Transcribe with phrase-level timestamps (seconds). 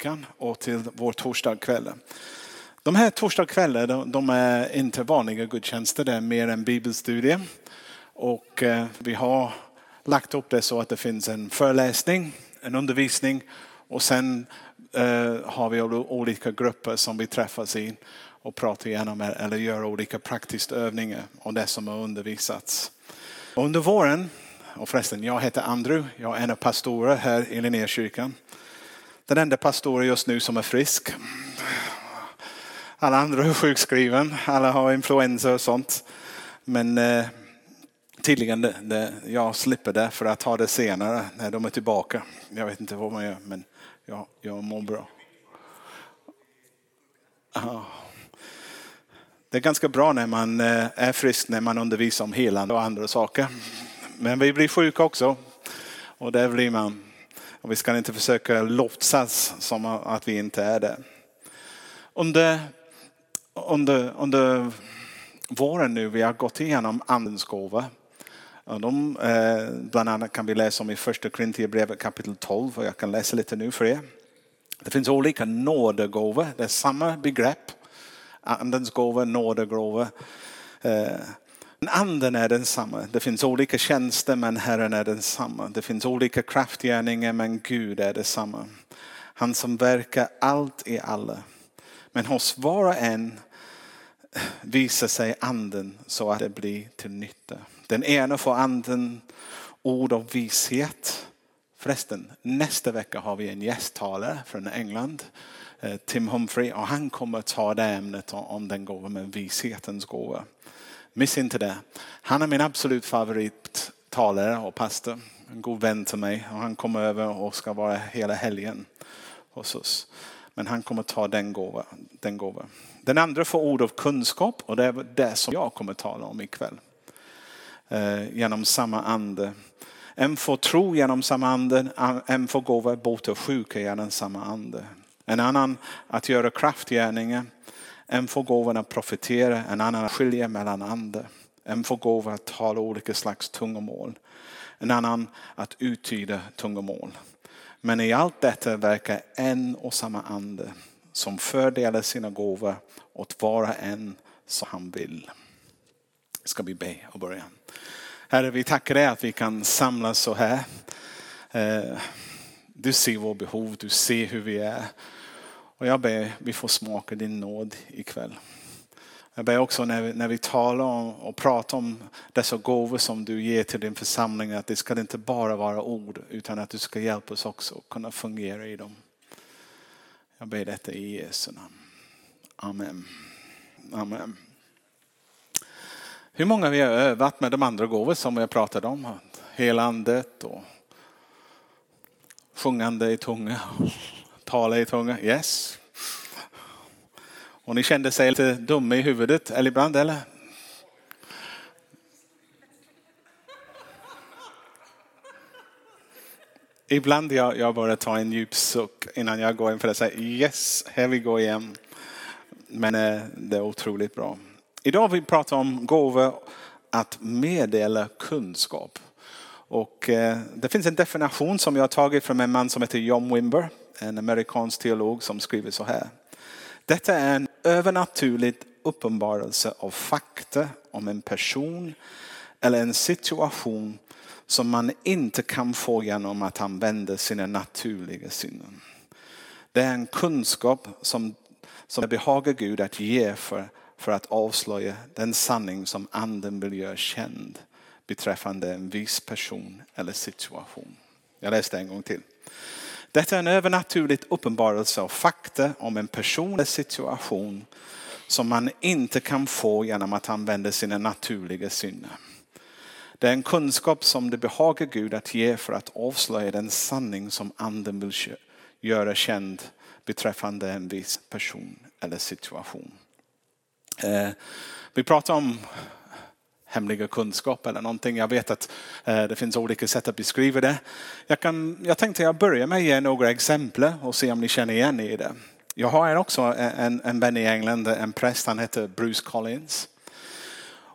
[0.00, 1.90] veckan och till vår torsdagkväll.
[2.82, 7.40] De här torsdagskvällar de, är inte vanliga gudstjänster, det är mer en bibelstudie.
[8.14, 9.52] Och eh, vi har
[10.04, 13.42] lagt upp det så att det finns en föreläsning, en undervisning
[13.88, 14.46] och sen
[14.92, 17.96] eh, har vi olika grupper som vi träffas i
[18.42, 22.90] och pratar igenom eller gör olika praktiska övningar om det som har undervisats.
[23.56, 24.30] Under våren,
[24.76, 28.34] och förresten jag heter Andrew, jag är en av pastorer här i Linnékyrkan.
[29.30, 31.14] Den enda pastoren just nu som är frisk.
[32.98, 36.04] Alla andra är sjukskriven, alla har influensa och sånt.
[36.64, 37.24] Men eh,
[38.22, 42.22] tydligen det, det, jag slipper det för att ta det senare när de är tillbaka.
[42.50, 43.64] Jag vet inte vad man gör men
[44.06, 45.08] jag, jag mår bra.
[47.54, 47.86] Aha.
[49.50, 52.82] Det är ganska bra när man eh, är frisk när man undervisar om helande och
[52.82, 53.46] andra saker.
[54.18, 55.36] Men vi blir sjuka också.
[56.18, 57.09] Och det blir man.
[57.62, 60.96] Och vi ska inte försöka låtsas som att vi inte är det.
[62.14, 62.60] Under,
[63.54, 64.70] under, under
[65.48, 67.84] våren nu, vi har gått igenom andens gåva.
[68.64, 72.96] De, eh, bland annat kan vi läsa om i första Korintierbrevet kapitel 12 och jag
[72.96, 74.00] kan läsa lite nu för er.
[74.80, 77.72] Det finns olika nådegåvor, det är samma begrepp.
[78.40, 80.08] Andens gåva, nådegåva.
[80.82, 81.20] Eh,
[81.88, 83.06] Anden är densamma.
[83.12, 85.68] Det finns olika tjänster men Herren är densamma.
[85.68, 88.66] Det finns olika kraftgärningar men Gud är detsamma.
[89.12, 91.42] Han som verkar allt i alla.
[92.12, 93.40] Men hos var och en
[94.60, 97.56] visar sig anden så att det blir till nytta.
[97.86, 99.20] Den ena får anden
[99.82, 101.26] ord av vishet.
[101.76, 105.22] Förresten, nästa vecka har vi en gästtalare från England.
[105.80, 110.04] Eh, Tim Humphrey och han kommer att ta det ämnet om den gåvan med vishetens
[110.04, 110.44] gåva.
[111.12, 111.76] Miss inte det.
[112.02, 115.20] Han är min absolut favorittalare och pastor.
[115.52, 118.86] En god vän till mig och han kommer över och ska vara hela helgen
[119.50, 120.06] hos oss.
[120.54, 121.84] Men han kommer ta den gåvan.
[122.20, 122.66] Den, gåva.
[123.02, 126.40] den andra får ord av kunskap och det är det som jag kommer tala om
[126.40, 126.80] ikväll.
[127.88, 129.52] Eh, genom samma ande.
[130.14, 131.86] En får tro genom samma ande,
[132.26, 134.84] en får gåva bota sjuka genom samma ande.
[135.26, 135.76] En annan
[136.06, 137.44] att göra kraftgärningar.
[138.12, 141.26] En får gåvan att profetera, en annan att skilja mellan ande.
[141.64, 144.18] En får gåvan att tala olika slags tungomål.
[144.78, 147.18] En annan att uttyda tungomål.
[147.80, 150.72] Men i allt detta verkar en och samma ande
[151.12, 152.74] som fördelar sina gåvor
[153.12, 154.14] åt var och en
[154.46, 155.30] som han vill.
[156.44, 157.42] Ska vi be och börja.
[158.28, 160.60] Herre, vi tackar dig att vi kan samlas så här.
[161.50, 161.98] Eh,
[162.66, 164.84] du ser vår behov, du ser hur vi är.
[165.80, 168.34] Och jag ber vi får smaka din nåd ikväll.
[169.34, 171.98] Jag ber också när vi, när vi talar om och pratar om
[172.32, 176.22] dessa gåvor som du ger till din församling att det ska inte bara vara ord
[176.30, 178.96] utan att du ska hjälpa oss också att kunna fungera i dem.
[180.38, 181.74] Jag ber detta i Jesu namn.
[182.56, 183.04] Amen.
[183.92, 184.36] Amen.
[186.32, 189.08] Hur många vi har övat med de andra gåvor som vi har pratat om?
[189.54, 190.62] Helandet och
[192.54, 193.60] sjungande i tunga,
[194.50, 195.20] tala i tunga.
[195.20, 195.78] Yes.
[197.64, 200.16] Och ni kände sig lite dumma i huvudet eller ibland eller?
[206.88, 210.14] Ibland jag, jag bara tar en djup suck innan jag går in för att säga
[210.14, 211.76] yes, här vi går igen.
[212.68, 214.38] Men eh, det är otroligt bra.
[214.82, 216.34] Idag vill vi prata om gåvor
[216.90, 218.98] att meddela kunskap.
[219.68, 222.98] Och eh, det finns en definition som jag har tagit från en man som heter
[222.98, 223.68] John Wimber,
[224.00, 226.08] en amerikansk teolog som skriver så här.
[226.84, 231.94] Detta är en övernaturlig uppenbarelse av fakta om en person
[232.60, 233.98] eller en situation
[234.46, 238.80] som man inte kan få genom att använda sina naturliga sinnen.
[239.72, 241.34] Det är en kunskap som,
[241.86, 243.68] som behagar Gud att ge för
[244.00, 247.58] för att avslöja den sanning som anden vill göra känd
[248.06, 250.96] beträffande en viss person eller situation.
[251.40, 252.20] Jag läste en gång till.
[253.12, 257.66] Detta är en övernaturligt uppenbarelse av fakta om en person eller situation
[258.26, 262.10] som man inte kan få genom att använda sina naturliga sinnen.
[263.18, 267.30] Det är en kunskap som det behagar Gud att ge för att avslöja den sanning
[267.30, 268.12] som anden vill
[268.80, 269.62] göra känd
[270.04, 272.92] beträffande en viss person eller situation.
[274.02, 274.28] Eh,
[274.94, 275.58] vi pratar om
[276.70, 278.16] hemliga kunskap eller någonting.
[278.16, 278.70] Jag vet att
[279.04, 280.78] eh, det finns olika sätt att beskriva det.
[281.26, 284.48] Jag, kan, jag tänkte jag börjar med att ge några exempel och se om ni
[284.48, 285.32] känner igen er i det.
[285.74, 289.88] Jag har också en, en vän i England, en präst, han heter Bruce Collins.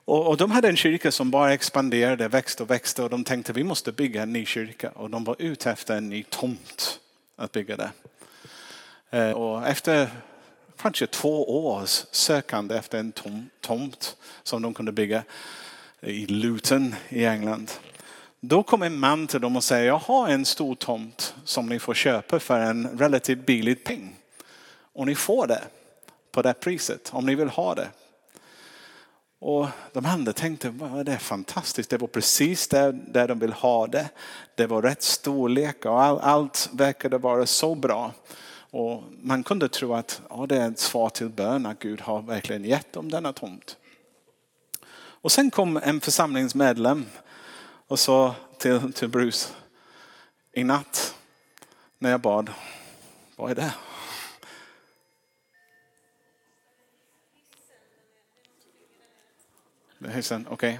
[0.06, 3.54] Och, och, de hade en kyrka som bara expanderade, växte och växte och de tänkte
[3.54, 7.00] vi måste bygga en ny kyrka och de var ute efter en ny tomt
[7.36, 7.90] att bygga det.
[9.10, 10.10] Eh, och efter
[10.78, 15.24] kanske två års sökande efter en tom, tomt som de kunde bygga
[16.02, 17.72] i Luton i England.
[18.40, 21.80] Då kom en man till dem och säger, jag har en stor tomt som ni
[21.80, 24.16] får köpa för en relativt billig peng.
[24.94, 25.64] Och ni får det
[26.32, 27.88] på det priset om ni vill ha det.
[29.40, 30.70] Och de andra tänkte,
[31.06, 34.10] det är fantastiskt, det var precis där, där de vill ha det.
[34.56, 38.12] Det var rätt storlek och all, allt verkade vara så bra.
[38.72, 42.22] Och man kunde tro att ja, det är ett svar till bön att Gud har
[42.22, 43.78] verkligen gett dem denna tomt.
[45.26, 47.06] Och sen kom en församlingsmedlem
[47.88, 49.50] och sa till, till Bruce
[50.52, 51.16] i natt
[52.00, 52.54] när jag bad,
[53.36, 53.74] vad är det?
[60.00, 60.48] Okej.
[60.50, 60.78] Okay.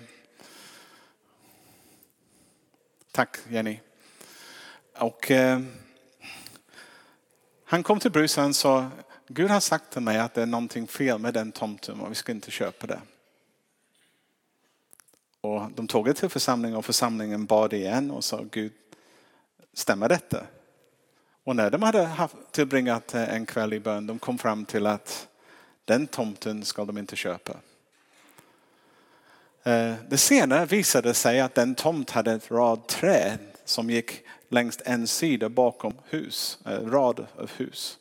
[3.12, 3.80] Tack Jenny.
[4.98, 5.62] Och eh,
[7.66, 8.90] han kom till Bruce och sa,
[9.28, 12.16] Gud har sagt till mig att det är någonting fel med den tomten och vi
[12.16, 13.02] ska inte köpa det.
[15.46, 18.72] Och de tog det till församlingen och församlingen bad igen och sa Gud,
[19.74, 20.44] stämmer detta?
[21.44, 22.10] Och när de hade
[22.52, 25.28] tillbringat eh, en kväll i bön, de kom fram till att
[25.86, 27.54] den tomten ska de inte köpa.
[29.64, 34.80] Eh, det senare visade sig att den tomt hade ett rad träd som gick längs
[34.86, 37.98] en sida bakom hus, en rad av hus.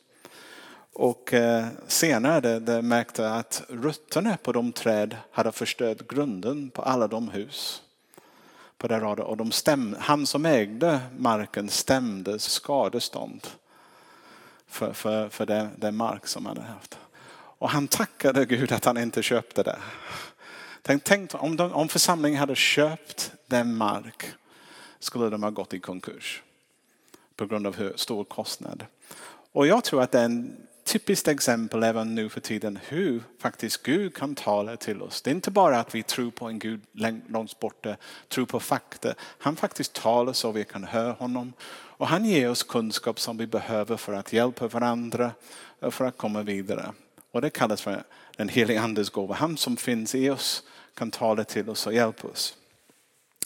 [0.97, 6.81] Och eh, senare det, de märkte att rötterna på de träd hade förstört grunden på
[6.81, 7.81] alla de hus.
[8.77, 9.25] På det raden.
[9.25, 13.47] Och de stäm, han som ägde marken stämde skadestånd
[14.67, 16.97] för, för, för den, den mark som han hade haft.
[17.57, 19.79] Och han tackade Gud att han inte köpte det.
[20.81, 24.25] Tänk, tänk om, de, om församlingen hade köpt den mark
[24.99, 26.43] skulle de ha gått i konkurs
[27.35, 28.85] på grund av hur stor kostnad.
[29.51, 33.83] Och jag tror att det är en typiskt exempel även nu för tiden hur faktiskt
[33.83, 35.21] Gud kan tala till oss.
[35.21, 36.81] Det är inte bara att vi tror på en Gud
[37.27, 37.95] långt borta,
[38.27, 39.13] tror på fakta.
[39.19, 41.53] Han faktiskt talar så vi kan höra honom.
[41.97, 45.31] Och han ger oss kunskap som vi behöver för att hjälpa varandra
[45.79, 46.91] och för att komma vidare.
[47.31, 48.03] Och det kallas för
[48.37, 49.35] den heliga andes gåva.
[49.35, 52.55] Han som finns i oss kan tala till oss och hjälpa oss.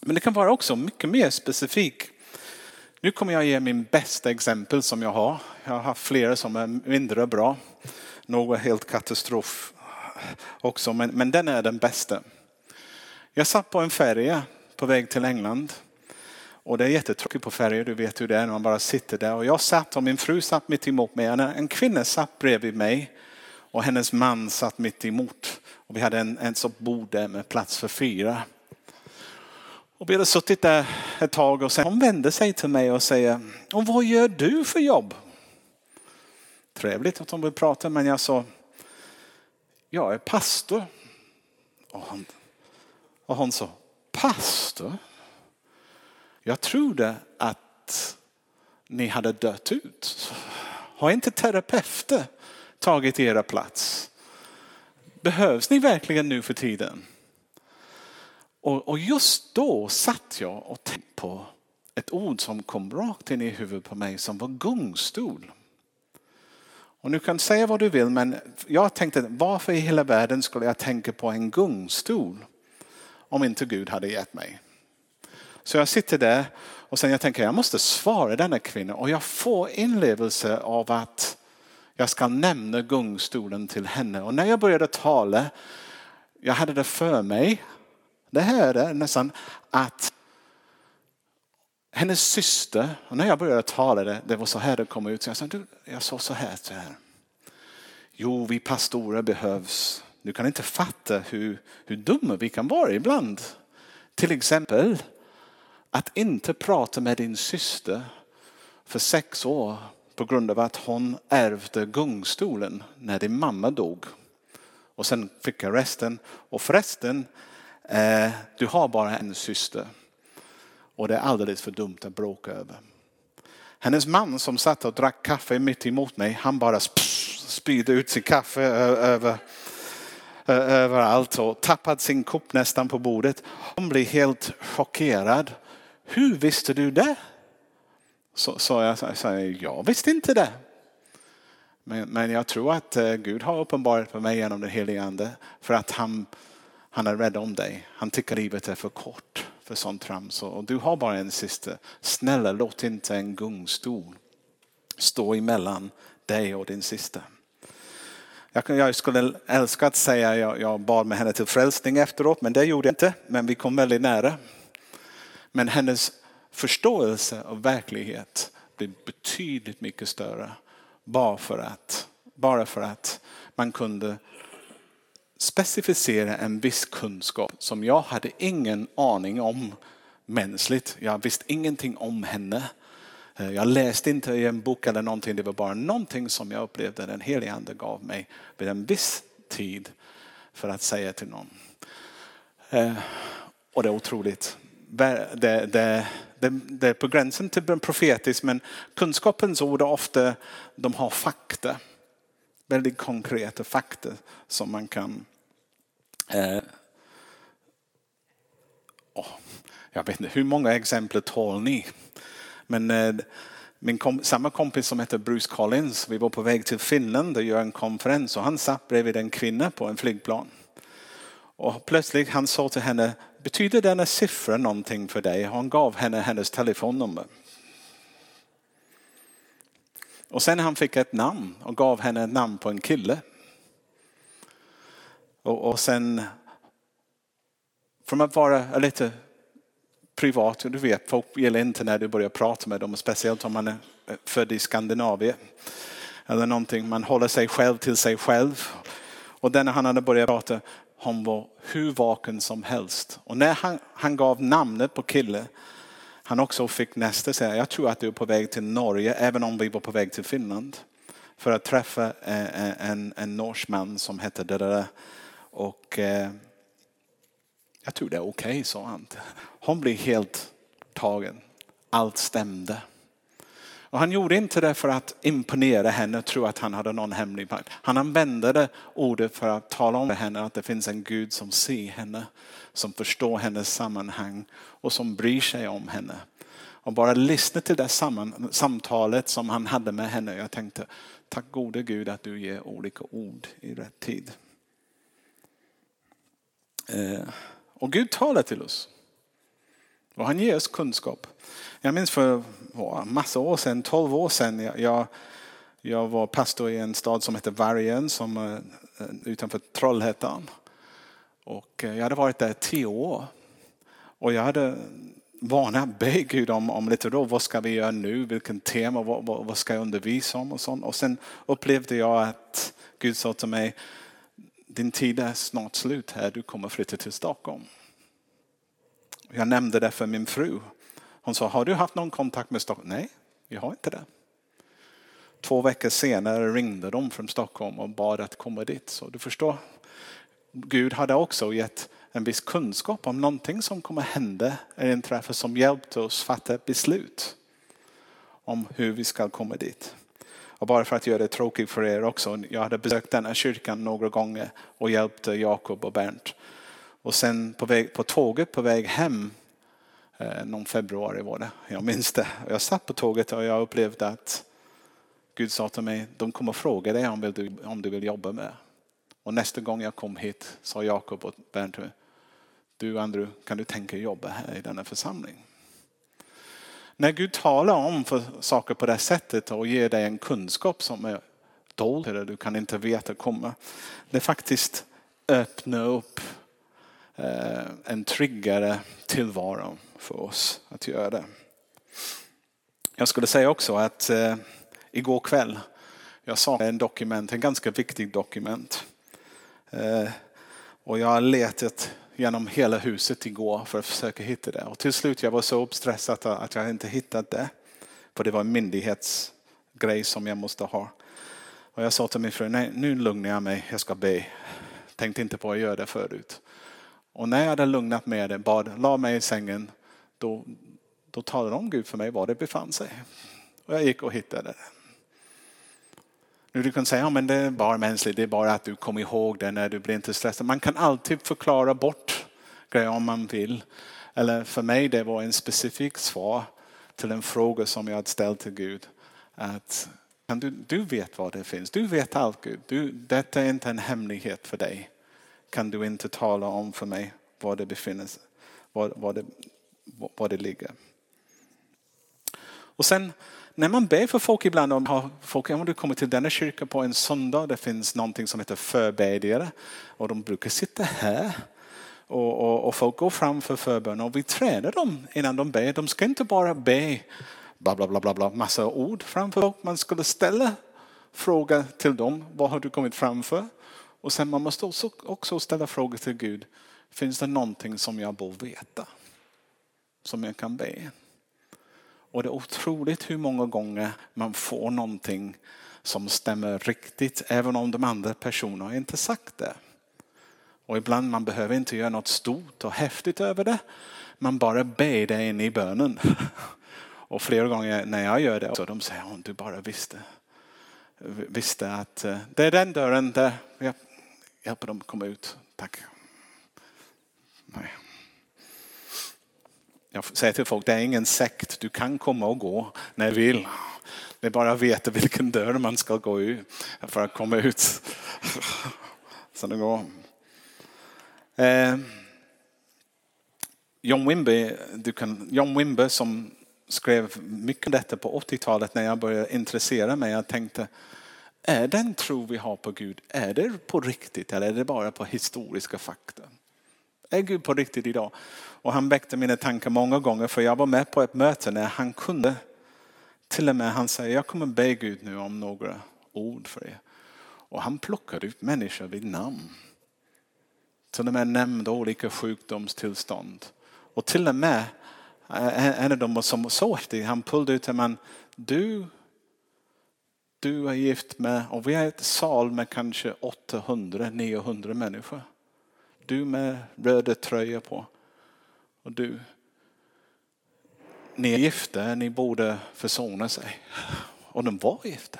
[0.01, 2.11] Men det kan vara också mycket mer specifikt.
[3.01, 5.41] Nu kommer jag ge min bästa exempel som jag har.
[5.63, 7.57] Jag har haft flera som är mindre bra.
[8.25, 9.73] Några helt katastrof
[10.61, 12.23] också, men, men den är den bästa.
[13.33, 14.43] Jag satt på en färja
[14.75, 15.73] på väg till England.
[16.41, 19.17] Och det är jättetråkigt på färjor, du vet hur det är när man bara sitter
[19.17, 19.33] där.
[19.33, 21.25] Och jag satt och min fru satt mitt emot mig.
[21.25, 23.11] En kvinna satt bredvid mig
[23.71, 25.61] och hennes man satt mitt emot.
[25.73, 28.43] Och vi hade en, en sånt bord där med plats för fyra.
[29.99, 30.85] Och vi hade suttit där
[31.19, 33.39] ett tag och sen hon vände sig till mig och säger,
[33.73, 35.13] och vad gör du för jobb?
[36.73, 38.43] Trevligt att hon vill prata men jag sa,
[39.89, 40.85] jag är pastor.
[41.91, 42.25] Och hon,
[43.25, 43.69] och hon sa,
[44.11, 44.97] pastor?
[46.43, 48.17] Jag trodde att
[48.87, 50.33] ni hade dött ut.
[50.97, 52.25] Har inte terapeuter
[52.79, 54.09] tagit era plats?
[55.21, 57.05] Behövs ni verkligen nu för tiden?
[58.61, 61.45] Och, och just då satt jag och tänkte på
[61.95, 65.51] ett ord som kom rakt in i huvudet på mig som var gungstol.
[67.01, 68.35] Och nu kan säga vad du vill men
[68.67, 72.45] jag tänkte varför i hela världen skulle jag tänka på en gungstol
[73.29, 74.59] om inte Gud hade gett mig.
[75.63, 79.23] Så jag sitter där och sen jag tänker jag måste svara denna kvinna och jag
[79.23, 81.37] får inlevelse av att
[81.95, 84.21] jag ska nämna gungstolen till henne.
[84.21, 85.45] Och när jag började tala,
[86.41, 87.63] jag hade det för mig
[88.29, 89.31] det här är nästan
[89.69, 90.13] att
[91.91, 95.23] hennes syster, och när jag började tala det, det var så här det kom ut.
[95.23, 96.95] Så jag, sa, du, jag sa så här till henne.
[98.11, 100.03] Jo, vi pastorer behövs.
[100.21, 103.41] Du kan inte fatta hur, hur dumma vi kan vara ibland.
[104.15, 105.03] Till exempel
[105.89, 108.01] att inte prata med din syster
[108.85, 109.77] för sex år
[110.15, 114.05] på grund av att hon ärvde gungstolen när din mamma dog.
[114.95, 116.19] Och sen fick jag resten.
[116.25, 117.25] Och förresten,
[117.91, 119.85] Eh, du har bara en syster
[120.95, 122.75] och det är alldeles för dumt att bråka över.
[123.79, 128.25] Hennes man som satt och drack kaffe mitt emot mig, han bara spydde ut sitt
[128.25, 129.37] kaffe över,
[130.45, 133.43] överallt och tappade sin kopp nästan på bordet.
[133.47, 135.51] Hon blev helt chockerad.
[136.05, 137.15] Hur visste du det?
[138.35, 140.49] Så, så jag sa, jag visste inte det.
[141.83, 145.29] Men, men jag tror att eh, Gud har uppenbarat för mig genom den helige ande
[145.61, 146.25] för att han
[146.89, 147.87] han är rädd om dig.
[147.91, 150.43] Han tycker livet är för kort för sånt trams.
[150.43, 151.77] Och du har bara en syster.
[152.01, 154.15] Snälla låt inte en gungstol
[154.97, 155.91] stå emellan
[156.25, 157.21] dig och din syster.
[158.51, 162.53] Jag, skulle älska att säga att jag, jag bad med henne till frälsning efteråt, men
[162.53, 163.13] det gjorde jag inte.
[163.27, 164.33] Men vi kom väldigt nära.
[165.51, 166.11] Men hennes
[166.51, 170.51] förståelse av verklighet blev betydligt mycket större
[171.03, 173.19] bara för att, bara för att
[173.55, 174.17] man kunde
[175.41, 179.75] specificera en viss kunskap som jag hade ingen aning om
[180.25, 180.97] mänskligt.
[180.99, 182.63] Jag visste ingenting om henne.
[183.35, 186.63] Eh, jag läste inte i en bok eller någonting, det var bara någonting som jag
[186.63, 188.27] upplevde den helige ande gav mig
[188.57, 189.89] vid en viss tid
[190.53, 191.49] för att säga till någon.
[192.69, 192.93] Eh,
[193.73, 194.57] och det är otroligt.
[194.87, 196.05] Det, det, det,
[196.67, 198.61] det är på gränsen till profetiskt men
[198.93, 200.35] kunskapens ord är ofta,
[200.75, 201.75] de har fakta.
[202.67, 204.09] Väldigt konkreta fakta
[204.47, 205.25] som man kan
[206.29, 206.61] eh,
[209.13, 209.27] oh,
[209.91, 211.85] jag vet inte, hur många exempel tål ni?
[212.67, 213.15] Men eh,
[213.79, 217.43] min kom, samma kompis som heter Bruce Collins, vi var på väg till Finland och
[217.43, 220.47] gjorde en konferens och han satt bredvid en kvinna på en flygplan.
[221.55, 223.11] Och plötsligt han sa till henne,
[223.43, 225.49] betyder denna siffra någonting för dig?
[225.49, 227.25] Och han gav henne hennes telefonnummer.
[230.29, 233.17] Och sen han fick ett namn och gav henne ett namn på en kille.
[235.49, 236.21] Och, och sen,
[238.07, 239.11] från att vara lite
[240.15, 240.59] privat.
[240.69, 243.75] Du vet, folk gillar inte när du börjar prata med dem, speciellt om man är
[244.25, 245.35] född i Skandinavien.
[246.25, 248.67] Eller någonting, man håller sig själv till sig själv.
[249.15, 250.61] Och den han hade börjat prata,
[250.97, 253.19] han var hur vaken som helst.
[253.23, 255.45] Och när han, han gav namnet på killen,
[256.23, 259.43] han också fick nästa säga, jag tror att du är på väg till Norge, även
[259.43, 260.77] om vi var på väg till Finland.
[261.37, 264.85] För att träffa eh, eh, en, en, en norskman som hette det där.
[265.51, 266.31] Och eh,
[267.83, 269.07] jag tror det är okej, okay, sa han.
[269.59, 270.51] Hon blev helt
[270.93, 271.41] tagen.
[271.89, 272.81] Allt stämde.
[273.91, 277.11] Och han gjorde inte det för att imponera henne och tro att han hade någon
[277.11, 277.69] hemlig makt.
[277.71, 281.33] Han använde det ordet för att tala om för henne att det finns en Gud
[281.33, 282.25] som ser henne,
[282.73, 286.15] som förstår hennes sammanhang och som bryr sig om henne.
[286.61, 287.89] Och bara lyssna till det
[288.51, 290.35] samtalet som han hade med henne.
[290.35, 290.85] Jag tänkte,
[291.29, 294.31] tack gode Gud att du ger olika ord i rätt tid.
[296.93, 297.21] Eh,
[297.73, 298.89] och Gud talar till oss.
[300.15, 301.27] Och han ger oss kunskap.
[301.81, 302.43] Jag minns för
[303.05, 305.07] massa år sedan, 12 år sedan, jag,
[305.81, 308.53] jag var pastor i en stad som heter Vargen som eh,
[309.05, 310.49] eh, utanför Trollhättan.
[311.43, 313.25] Och jag hade varit där tio år.
[314.19, 314.75] Och jag hade
[315.41, 319.03] vana att be Gud om, om lite då, vad ska vi göra nu, vilken tema,
[319.03, 320.83] vad, vad, vad ska jag undervisa om och sånt.
[320.83, 323.75] Och sen upplevde jag att Gud sa till mig,
[324.71, 327.63] din tid är snart slut här, du kommer flytta till Stockholm.
[329.31, 330.59] Jag nämnde det för min fru.
[331.21, 332.89] Hon sa, har du haft någon kontakt med Stockholm?
[332.89, 333.09] Nej,
[333.47, 334.03] jag har inte det.
[335.41, 338.89] Två veckor senare ringde de från Stockholm och bad att komma dit.
[338.89, 339.57] Så du förstår,
[340.51, 345.35] Gud hade också gett en viss kunskap om någonting som kommer hända eller en träff
[345.35, 347.35] som hjälpte oss fatta ett beslut
[348.43, 349.95] om hur vi ska komma dit.
[350.59, 353.83] Och bara för att göra det tråkigt för er också, jag hade besökt denna kyrkan
[353.83, 356.35] några gånger och hjälpte Jakob och Bernt.
[357.01, 359.31] Och sen på, väg, på tåget på väg hem,
[360.17, 362.27] eh, någon februari var det, jag minns det.
[362.49, 364.43] Jag satt på tåget och jag upplevde att
[365.35, 368.51] Gud sa till mig, de kommer fråga dig om du, om du vill jobba med.
[369.23, 371.77] Och nästa gång jag kom hit sa Jakob och Bernt,
[372.77, 375.45] du Andrew, kan du tänka dig jobba här i denna församling?
[377.01, 381.05] När Gud talar om för saker på det sättet och ger dig en kunskap som
[381.05, 381.21] är
[381.75, 383.53] dold, eller du kan inte veta kommer.
[384.09, 384.85] Det faktiskt
[385.27, 386.19] öppnar upp
[387.15, 391.23] eh, en tryggare tillvaro för oss att göra det.
[392.95, 394.35] Jag skulle säga också att eh,
[394.91, 395.59] igår kväll,
[396.23, 398.85] jag sa en dokument, en ganska viktig dokument.
[399.69, 400.09] Eh,
[400.83, 404.63] och jag har letat genom hela huset igår för att försöka hitta det.
[404.63, 407.49] Och till slut jag var så uppstressad att jag inte hittat det.
[408.15, 410.91] För det var en myndighetsgrej som jag måste ha.
[411.73, 414.25] Och jag sa till min fru, nej nu lugnar jag mig, jag ska be.
[414.95, 416.41] Tänkte inte på att göra det förut.
[417.13, 419.71] Och när jag hade lugnat mig det, bad, la mig i sängen,
[420.17, 420.45] då,
[421.11, 422.89] då talade om Gud för mig var det befann sig.
[423.65, 424.78] Och jag gick och hittade det.
[426.51, 429.01] Nu du kan säga, ja, det är bara mänskligt, det är bara att du kommer
[429.01, 430.47] ihåg det när du blir inte stressad.
[430.47, 432.25] Man kan alltid förklara bort
[432.69, 433.63] grejer om man vill.
[434.13, 436.43] Eller för mig det var en specifik svar
[436.95, 438.87] till en fråga som jag hade ställt till Gud.
[439.35, 439.89] Att,
[440.27, 442.59] kan du, du vet var det finns, du vet allt Gud.
[442.67, 444.89] Du, detta är inte en hemlighet för dig.
[445.49, 448.23] Kan du inte tala om för mig var det befinner sig,
[448.71, 449.25] var, var, det,
[450.15, 450.71] var det ligger.
[452.51, 453.13] Och sen
[453.59, 456.65] när man ber för folk ibland, om har folk, om du kommer till denna kyrka
[456.65, 459.51] på en söndag, det finns någonting som heter förbedjare
[459.87, 461.37] och de brukar sitta här
[462.07, 465.73] och, och, och folk går fram för förbön och vi tränar dem innan de ber.
[465.73, 466.99] De ska inte bara be
[467.57, 469.63] bla bla bla bla, bla massa ord framför folk.
[469.63, 470.53] Man skulle ställa
[471.13, 472.25] fråga till dem.
[472.35, 473.47] Vad har du kommit fram för?
[474.01, 476.45] Och sen man måste också, också ställa frågor till Gud.
[476.91, 478.87] Finns det någonting som jag borde veta?
[480.03, 480.91] Som jag kan be?
[482.11, 485.37] Och det är otroligt hur många gånger man får någonting
[485.83, 489.53] som stämmer riktigt även om de andra personerna inte sagt det.
[490.65, 493.57] Och ibland man behöver inte göra något stort och häftigt över det.
[494.17, 495.99] Man bara ber det in i bönen.
[497.11, 499.97] Och flera gånger när jag gör det så de säger om du bara visste.
[501.27, 503.31] Visste att eh, det är den dörren där.
[503.57, 503.73] Jag
[504.43, 505.37] hjälper dem komma ut.
[505.55, 505.77] Tack.
[507.45, 507.88] Nej.
[509.91, 511.59] Jag säger till folk, det är ingen sekt.
[511.59, 513.47] Du kan komma och gå när du vill.
[514.19, 517.81] Det är bara att veta vilken dörr man ska gå ut för att komma ut.
[519.33, 519.85] Så det går.
[521.35, 521.77] Eh,
[523.81, 526.31] John Wimby, du kan, John Wimby som
[526.67, 530.11] skrev mycket om detta på 80-talet när jag började intressera mig.
[530.11, 530.67] Jag tänkte,
[531.43, 534.91] är den tro vi har på Gud, är det på riktigt eller är det bara
[534.91, 536.23] på historiska fakta?
[537.09, 538.11] Är Gud på riktigt idag?
[538.61, 541.65] Och han väckte mina tankar många gånger för jag var med på ett möte när
[541.65, 542.35] han kunde
[543.29, 545.81] till och med han säger jag kommer be Gud nu om några
[546.13, 546.79] ord för er.
[547.49, 549.49] Och han plockade ut människor vid namn.
[550.91, 553.45] Till och med nämnde olika sjukdomstillstånd.
[553.93, 554.63] Och till och med
[555.29, 557.97] eh, eh, en av dem som var så häftig, han pullade ut men
[558.35, 558.85] du,
[560.39, 565.21] du är gift med, och vi är ett sal med kanske 800-900 människor.
[566.05, 567.85] Du med röda tröja på.
[568.83, 569.19] Och du,
[571.15, 573.59] ni är gifta, ni borde försona sig.
[574.23, 575.19] Och de var gifta,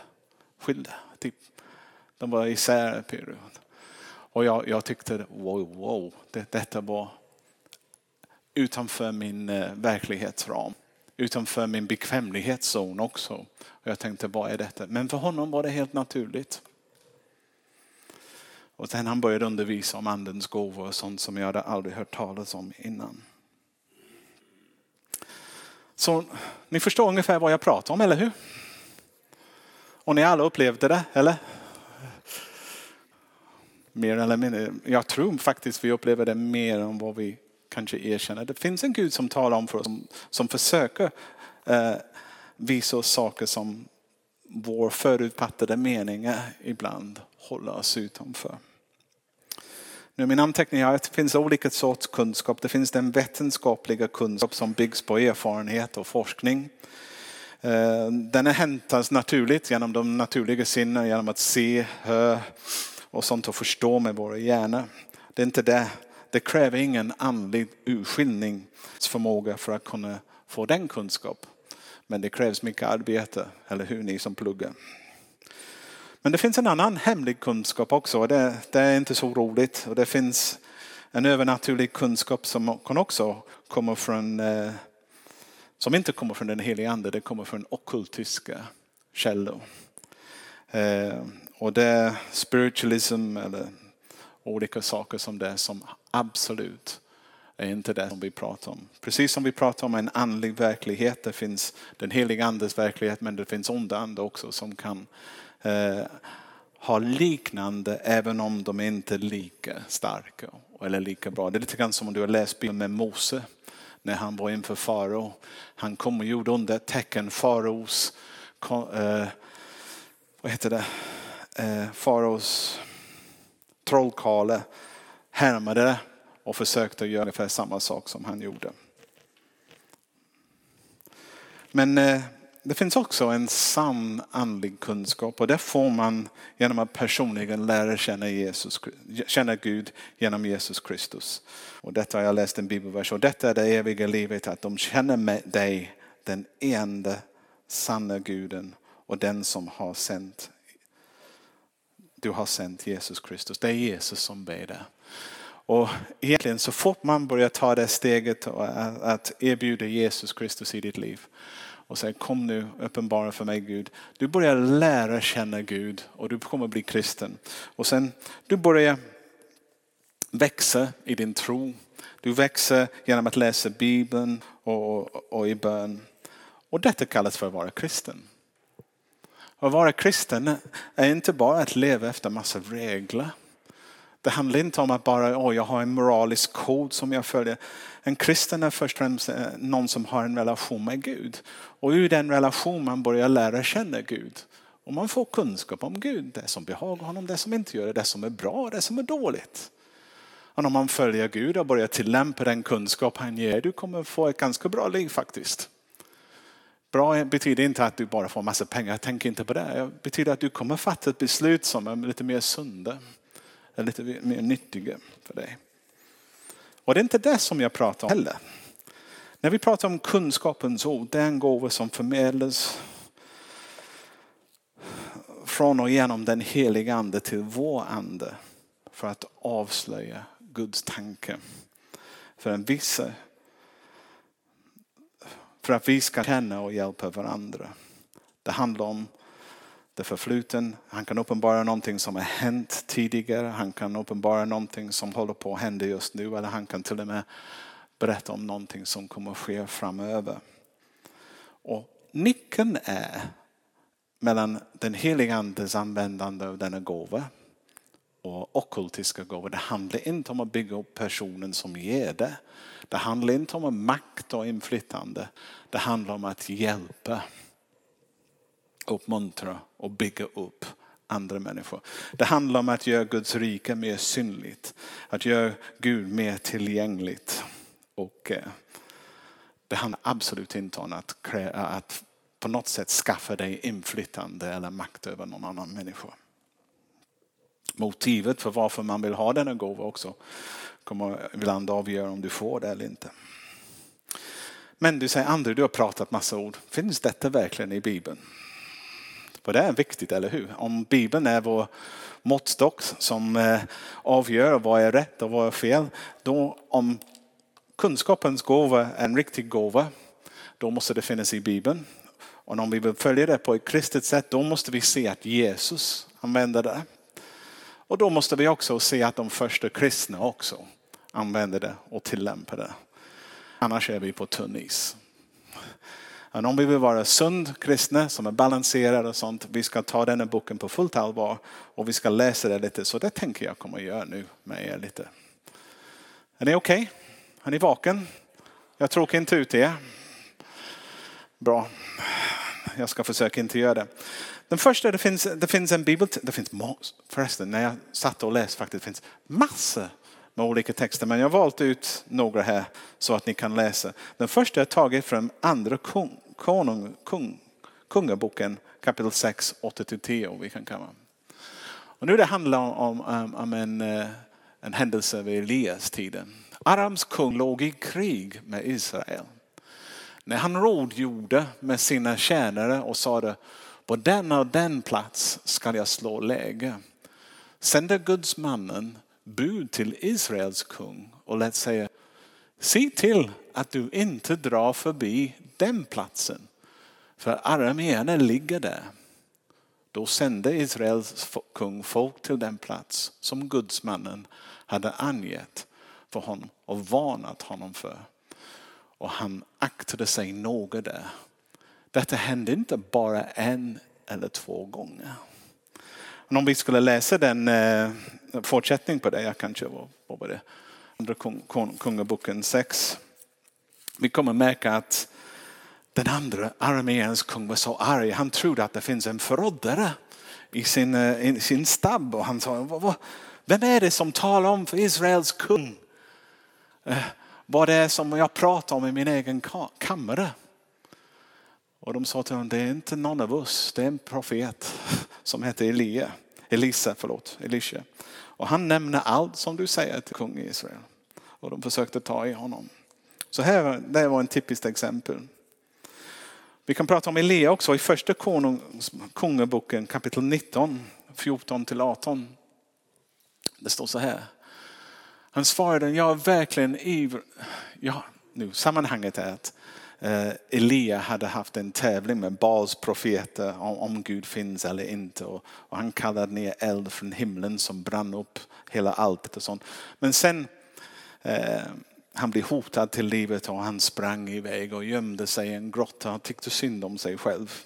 [0.58, 0.94] skilda.
[1.20, 1.36] Typ.
[2.18, 3.04] De var isär.
[4.08, 7.10] Och jag, jag tyckte, wow, wow, det, detta var
[8.54, 10.74] utanför min eh, verklighetsram.
[11.18, 13.34] Utanför min bekvämlighetszon också.
[13.68, 14.88] Och jag tänkte, vad är detta?
[14.88, 16.62] Men för honom var det helt naturligt.
[18.76, 22.16] Och sen han började undervisa om andens gåvor och sånt som jag hade aldrig hört
[22.16, 23.22] talas om innan.
[26.00, 26.24] Så
[26.70, 28.32] ni förstår ungefär vad jag pratar om, eller hur?
[29.82, 31.36] Och ni alla upplevde det, eller?
[33.94, 34.74] Mer eller mindre.
[34.86, 37.38] Jag tror faktiskt vi upplever det mer än vad vi
[37.70, 38.46] kanske erkänner.
[38.46, 41.12] Det finns en Gud som talar om för oss, som, som försöker
[41.66, 41.94] eh,
[42.56, 43.86] visa oss saker som
[44.50, 46.30] vår förutfattade mening
[46.64, 48.58] ibland håller oss utanför.
[50.20, 52.62] Nu, min anteckning är att det finns olika sorts kunskap.
[52.62, 56.70] Det finns den vetenskapliga kunskap som byggs på erfarenhet och forskning.
[57.62, 62.40] Eh, den är hämtas naturligt genom de naturliga sinnena, genom att se, höra
[63.12, 64.84] och sånt och förstå med våra hjärnor.
[65.34, 65.88] Det är inte det
[66.32, 71.46] det kräver ingen andlig urskiljningsförmåga för att kunna få den kunskap.
[72.08, 74.72] Men det krävs mycket arbete, eller hur ni som pluggar.
[76.22, 78.28] Men det finns en annan hemlig kunskap också.
[78.28, 79.86] Det, det är inte så roligt.
[79.90, 80.60] Och det finns
[81.12, 84.72] en övernaturlig kunskap som kan också komma från, eh,
[85.78, 88.60] som inte kommer från den heliga ande, det kommer från ockultiska
[89.14, 89.62] källor.
[90.72, 91.24] Eh,
[91.58, 93.68] och det är spiritualism eller
[94.44, 97.02] olika saker som det som absolut
[97.58, 98.80] är inte det som vi pratar om.
[99.02, 103.36] Precis som vi pratar om en andlig verklighet, det finns den heliga andes verklighet men
[103.36, 105.08] det finns onda ande också som kan
[105.62, 106.06] Eh,
[106.80, 110.48] har liknande även om de inte är lika starka
[110.82, 111.50] eller lika bra.
[111.50, 113.42] Det är lite grann som om du har läst Bibeln med Mose
[114.02, 115.34] när han var inför farao.
[115.76, 118.14] Han kom och gjorde under tecken faraos,
[118.94, 119.28] eh,
[120.42, 120.86] vad heter det,
[121.56, 122.80] eh, faraos
[123.84, 124.62] trollkarle
[125.32, 126.00] härmade
[126.44, 128.72] och försökte göra ungefär samma sak som han gjorde.
[131.72, 132.22] Men eh,
[132.64, 137.98] det finns också en sann andlig kunskap och det får man genom att personligen lära
[137.98, 138.80] känna, Jesus,
[139.28, 141.42] känna Gud genom Jesus Kristus.
[141.82, 144.78] Och detta har jag läst en bibelvers och detta är det eviga livet att de
[144.78, 147.16] känner med dig den enda
[147.68, 150.50] sanna guden och den som har sänt
[152.22, 153.58] du har sänt Jesus Kristus.
[153.58, 154.86] Det är Jesus som ber det.
[155.66, 155.90] Och
[156.22, 161.22] egentligen så fort man börjar ta det steget att erbjuda Jesus Kristus i ditt liv
[161.90, 163.90] och säger kom nu uppenbara för mig Gud.
[164.18, 167.38] Du börjar lära känna Gud och du kommer bli kristen.
[167.50, 168.12] Och sen
[168.48, 168.98] du börjar
[170.32, 171.74] växa i din tro.
[172.22, 176.02] Du växer genom att läsa Bibeln och, och, och i bön.
[176.70, 178.22] Och detta kallas för att vara kristen.
[179.60, 180.56] Att vara kristen
[180.96, 183.30] är inte bara att leva efter massa regler.
[184.22, 187.58] Det handlar inte om att bara, oh, jag har en moralisk kod som jag följer.
[188.04, 191.42] En kristen är först och främst eh, någon som har en relation med Gud.
[191.54, 194.40] Och ur den relationen man börjar lära känna Gud.
[194.84, 197.94] Och man får kunskap om Gud, det som behagar honom, det som inte gör det,
[197.94, 199.72] det som är bra, det som är dåligt.
[200.60, 204.28] Och när man följer Gud och börjar tillämpa den kunskap han ger, du kommer få
[204.28, 205.70] ett ganska bra liv faktiskt.
[206.92, 209.72] Bra betyder inte att du bara får massa pengar, tänk inte på det.
[209.76, 212.98] Det betyder att du kommer fatta ett beslut som är lite mer sunda,
[213.80, 215.58] är lite mer nyttiga för dig.
[216.86, 218.38] Och det är inte det som jag pratar om heller.
[219.42, 222.82] När vi pratar om kunskapens ord, det är en gåva som förmedlas
[225.46, 228.36] från och genom den heliga ande till vår ande
[228.92, 231.38] för att avslöja Guds tanke.
[232.38, 233.12] För en vissa
[235.62, 237.70] för att vi ska känna och hjälpa varandra.
[238.44, 239.08] Det handlar om
[240.00, 240.76] det förfluten.
[240.88, 243.48] Han kan uppenbara någonting som har hänt tidigare.
[243.48, 246.38] Han kan uppenbara någonting som håller på att hända just nu.
[246.38, 247.24] Eller han kan till och med
[248.00, 250.40] berätta om någonting som kommer att ske framöver.
[251.62, 253.22] Och nyckeln är
[254.20, 257.24] mellan den heliga andes användande av denna gåva
[258.22, 259.50] och ockultiska gåvor.
[259.50, 262.38] Det handlar inte om att bygga upp personen som ger det.
[262.90, 265.30] Det handlar inte om makt och inflytande.
[265.70, 267.22] Det handlar om att hjälpa,
[268.92, 270.66] uppmuntra och bygga upp
[271.08, 271.82] andra människor.
[272.14, 274.74] Det handlar om att göra Guds rike mer synligt.
[275.10, 277.44] Att göra Gud mer tillgängligt.
[277.96, 278.44] Och eh,
[279.68, 281.16] det handlar absolut inte om att,
[281.54, 282.04] att
[282.40, 286.08] på något sätt skaffa dig inflytande eller makt över någon annan människa.
[287.74, 290.14] Motivet för varför man vill ha denna gåva också
[290.84, 293.10] kommer ibland avgöra om du får det eller inte.
[294.78, 296.58] Men du säger André, du har pratat massa ord.
[296.70, 298.18] Finns detta verkligen i Bibeln?
[299.50, 300.48] Och det är viktigt, eller hur?
[300.58, 301.68] Om Bibeln är vår
[302.22, 303.60] måttstock som eh,
[304.04, 305.86] avgör vad är rätt och vad är fel.
[306.24, 307.00] Då om
[307.78, 309.88] kunskapens gåva är en riktig gåva,
[310.58, 311.86] då måste det finnas i Bibeln.
[312.22, 315.26] Och om vi vill följa det på ett kristet sätt, då måste vi se att
[315.26, 316.82] Jesus använder det.
[317.88, 320.66] Och då måste vi också se att de första kristna också
[321.12, 322.72] använder det och tillämpar det.
[323.60, 324.96] Annars är vi på tunn is.
[326.32, 330.06] Men om vi vill vara sund kristna som är balanserade och sånt, vi ska ta
[330.06, 332.86] den här boken på fullt allvar och vi ska läsa det lite.
[332.86, 335.08] Så det tänker jag kommer att göra nu med er lite.
[336.38, 336.82] Är ni okej?
[336.82, 336.88] Okay?
[337.44, 338.08] Är ni vaken?
[338.78, 339.74] Jag tråkar inte ut er.
[341.38, 341.68] Bra.
[342.78, 343.88] Jag ska försöka inte göra det.
[344.48, 346.50] Den första, det finns, det finns en bibel, det finns
[347.10, 349.90] förresten när jag satt och läste faktiskt, det finns massor
[350.40, 351.06] med olika texter.
[351.06, 352.64] Men jag har valt ut några här
[353.00, 353.94] så att ni kan läsa.
[354.18, 357.40] Den första är taget från andra kung, konung, kung,
[357.90, 360.40] kungaboken kapitel 6, 8-10.
[360.42, 360.88] Vi kan kalla.
[361.72, 364.08] Och nu det handlar om, om, om en, eh,
[364.62, 366.36] en händelse vid Elias tiden.
[366.66, 369.26] Arams kung låg i krig med Israel.
[370.24, 373.36] När han rådgjorde med sina tjänare och sade
[373.86, 376.76] på den och den plats ska jag slå läge.
[377.60, 378.98] Sände Guds mannen
[379.30, 381.90] bud till Israels kung och lät säga
[382.60, 386.48] Se till att du inte drar förbi den platsen
[387.18, 388.84] för arameerna ligger där.
[389.92, 394.28] Då sände Israels kung folk till den plats som gudsmannen
[394.66, 395.68] hade angett
[396.10, 397.98] för honom och varnat honom för.
[398.98, 401.06] Och han aktade sig noga där.
[401.92, 405.14] Detta hände inte bara en eller två gånger.
[406.30, 407.90] Men om vi skulle läsa den eh,
[408.44, 410.42] fortsättning på det, jag kanske var, vad var det,
[410.98, 411.16] andra
[411.80, 412.98] kungaboken 6.
[414.00, 415.08] Vi kommer märka att
[415.94, 418.12] den andra arméns kung var så arg.
[418.12, 419.90] Han trodde att det finns en förrådare
[420.52, 422.96] i sin, eh, i sin stab och han sa,
[423.46, 425.76] vem är det som talar om för Israels kung?
[426.84, 426.98] Eh,
[427.46, 429.42] vad det är som jag pratar om i min egen
[429.78, 430.30] kammare.
[431.80, 434.74] Och de sa till honom, det är inte någon av oss, det är en profet
[435.24, 436.12] som heter Elia.
[436.50, 437.84] Elisa, förlåt, Elisha.
[438.12, 440.78] Och han nämner allt som du säger till kung i Israel.
[441.22, 442.70] Och de försökte ta i honom.
[443.30, 445.28] Så här, det var en typiskt exempel.
[446.66, 448.14] Vi kan prata om Elia också i första
[449.14, 452.28] kungaboken kapitel 19, 14 till 18.
[453.60, 454.24] Det står så här.
[455.32, 457.24] Han svarade, jag är verkligen ivrig.
[457.80, 459.54] Ja, nu sammanhanget är att
[460.00, 465.26] Eh, Elia hade haft en tävling med Baals profeter om, om Gud finns eller inte.
[465.26, 468.40] Och, och, han kallade ner eld från himlen som brann upp
[468.72, 469.64] hela allt och sånt.
[470.00, 470.48] Men sen
[471.22, 471.62] eh,
[472.14, 476.10] han blev hotad till livet och han sprang iväg och gömde sig i en grotta.
[476.10, 477.62] Han tyckte synd om sig själv.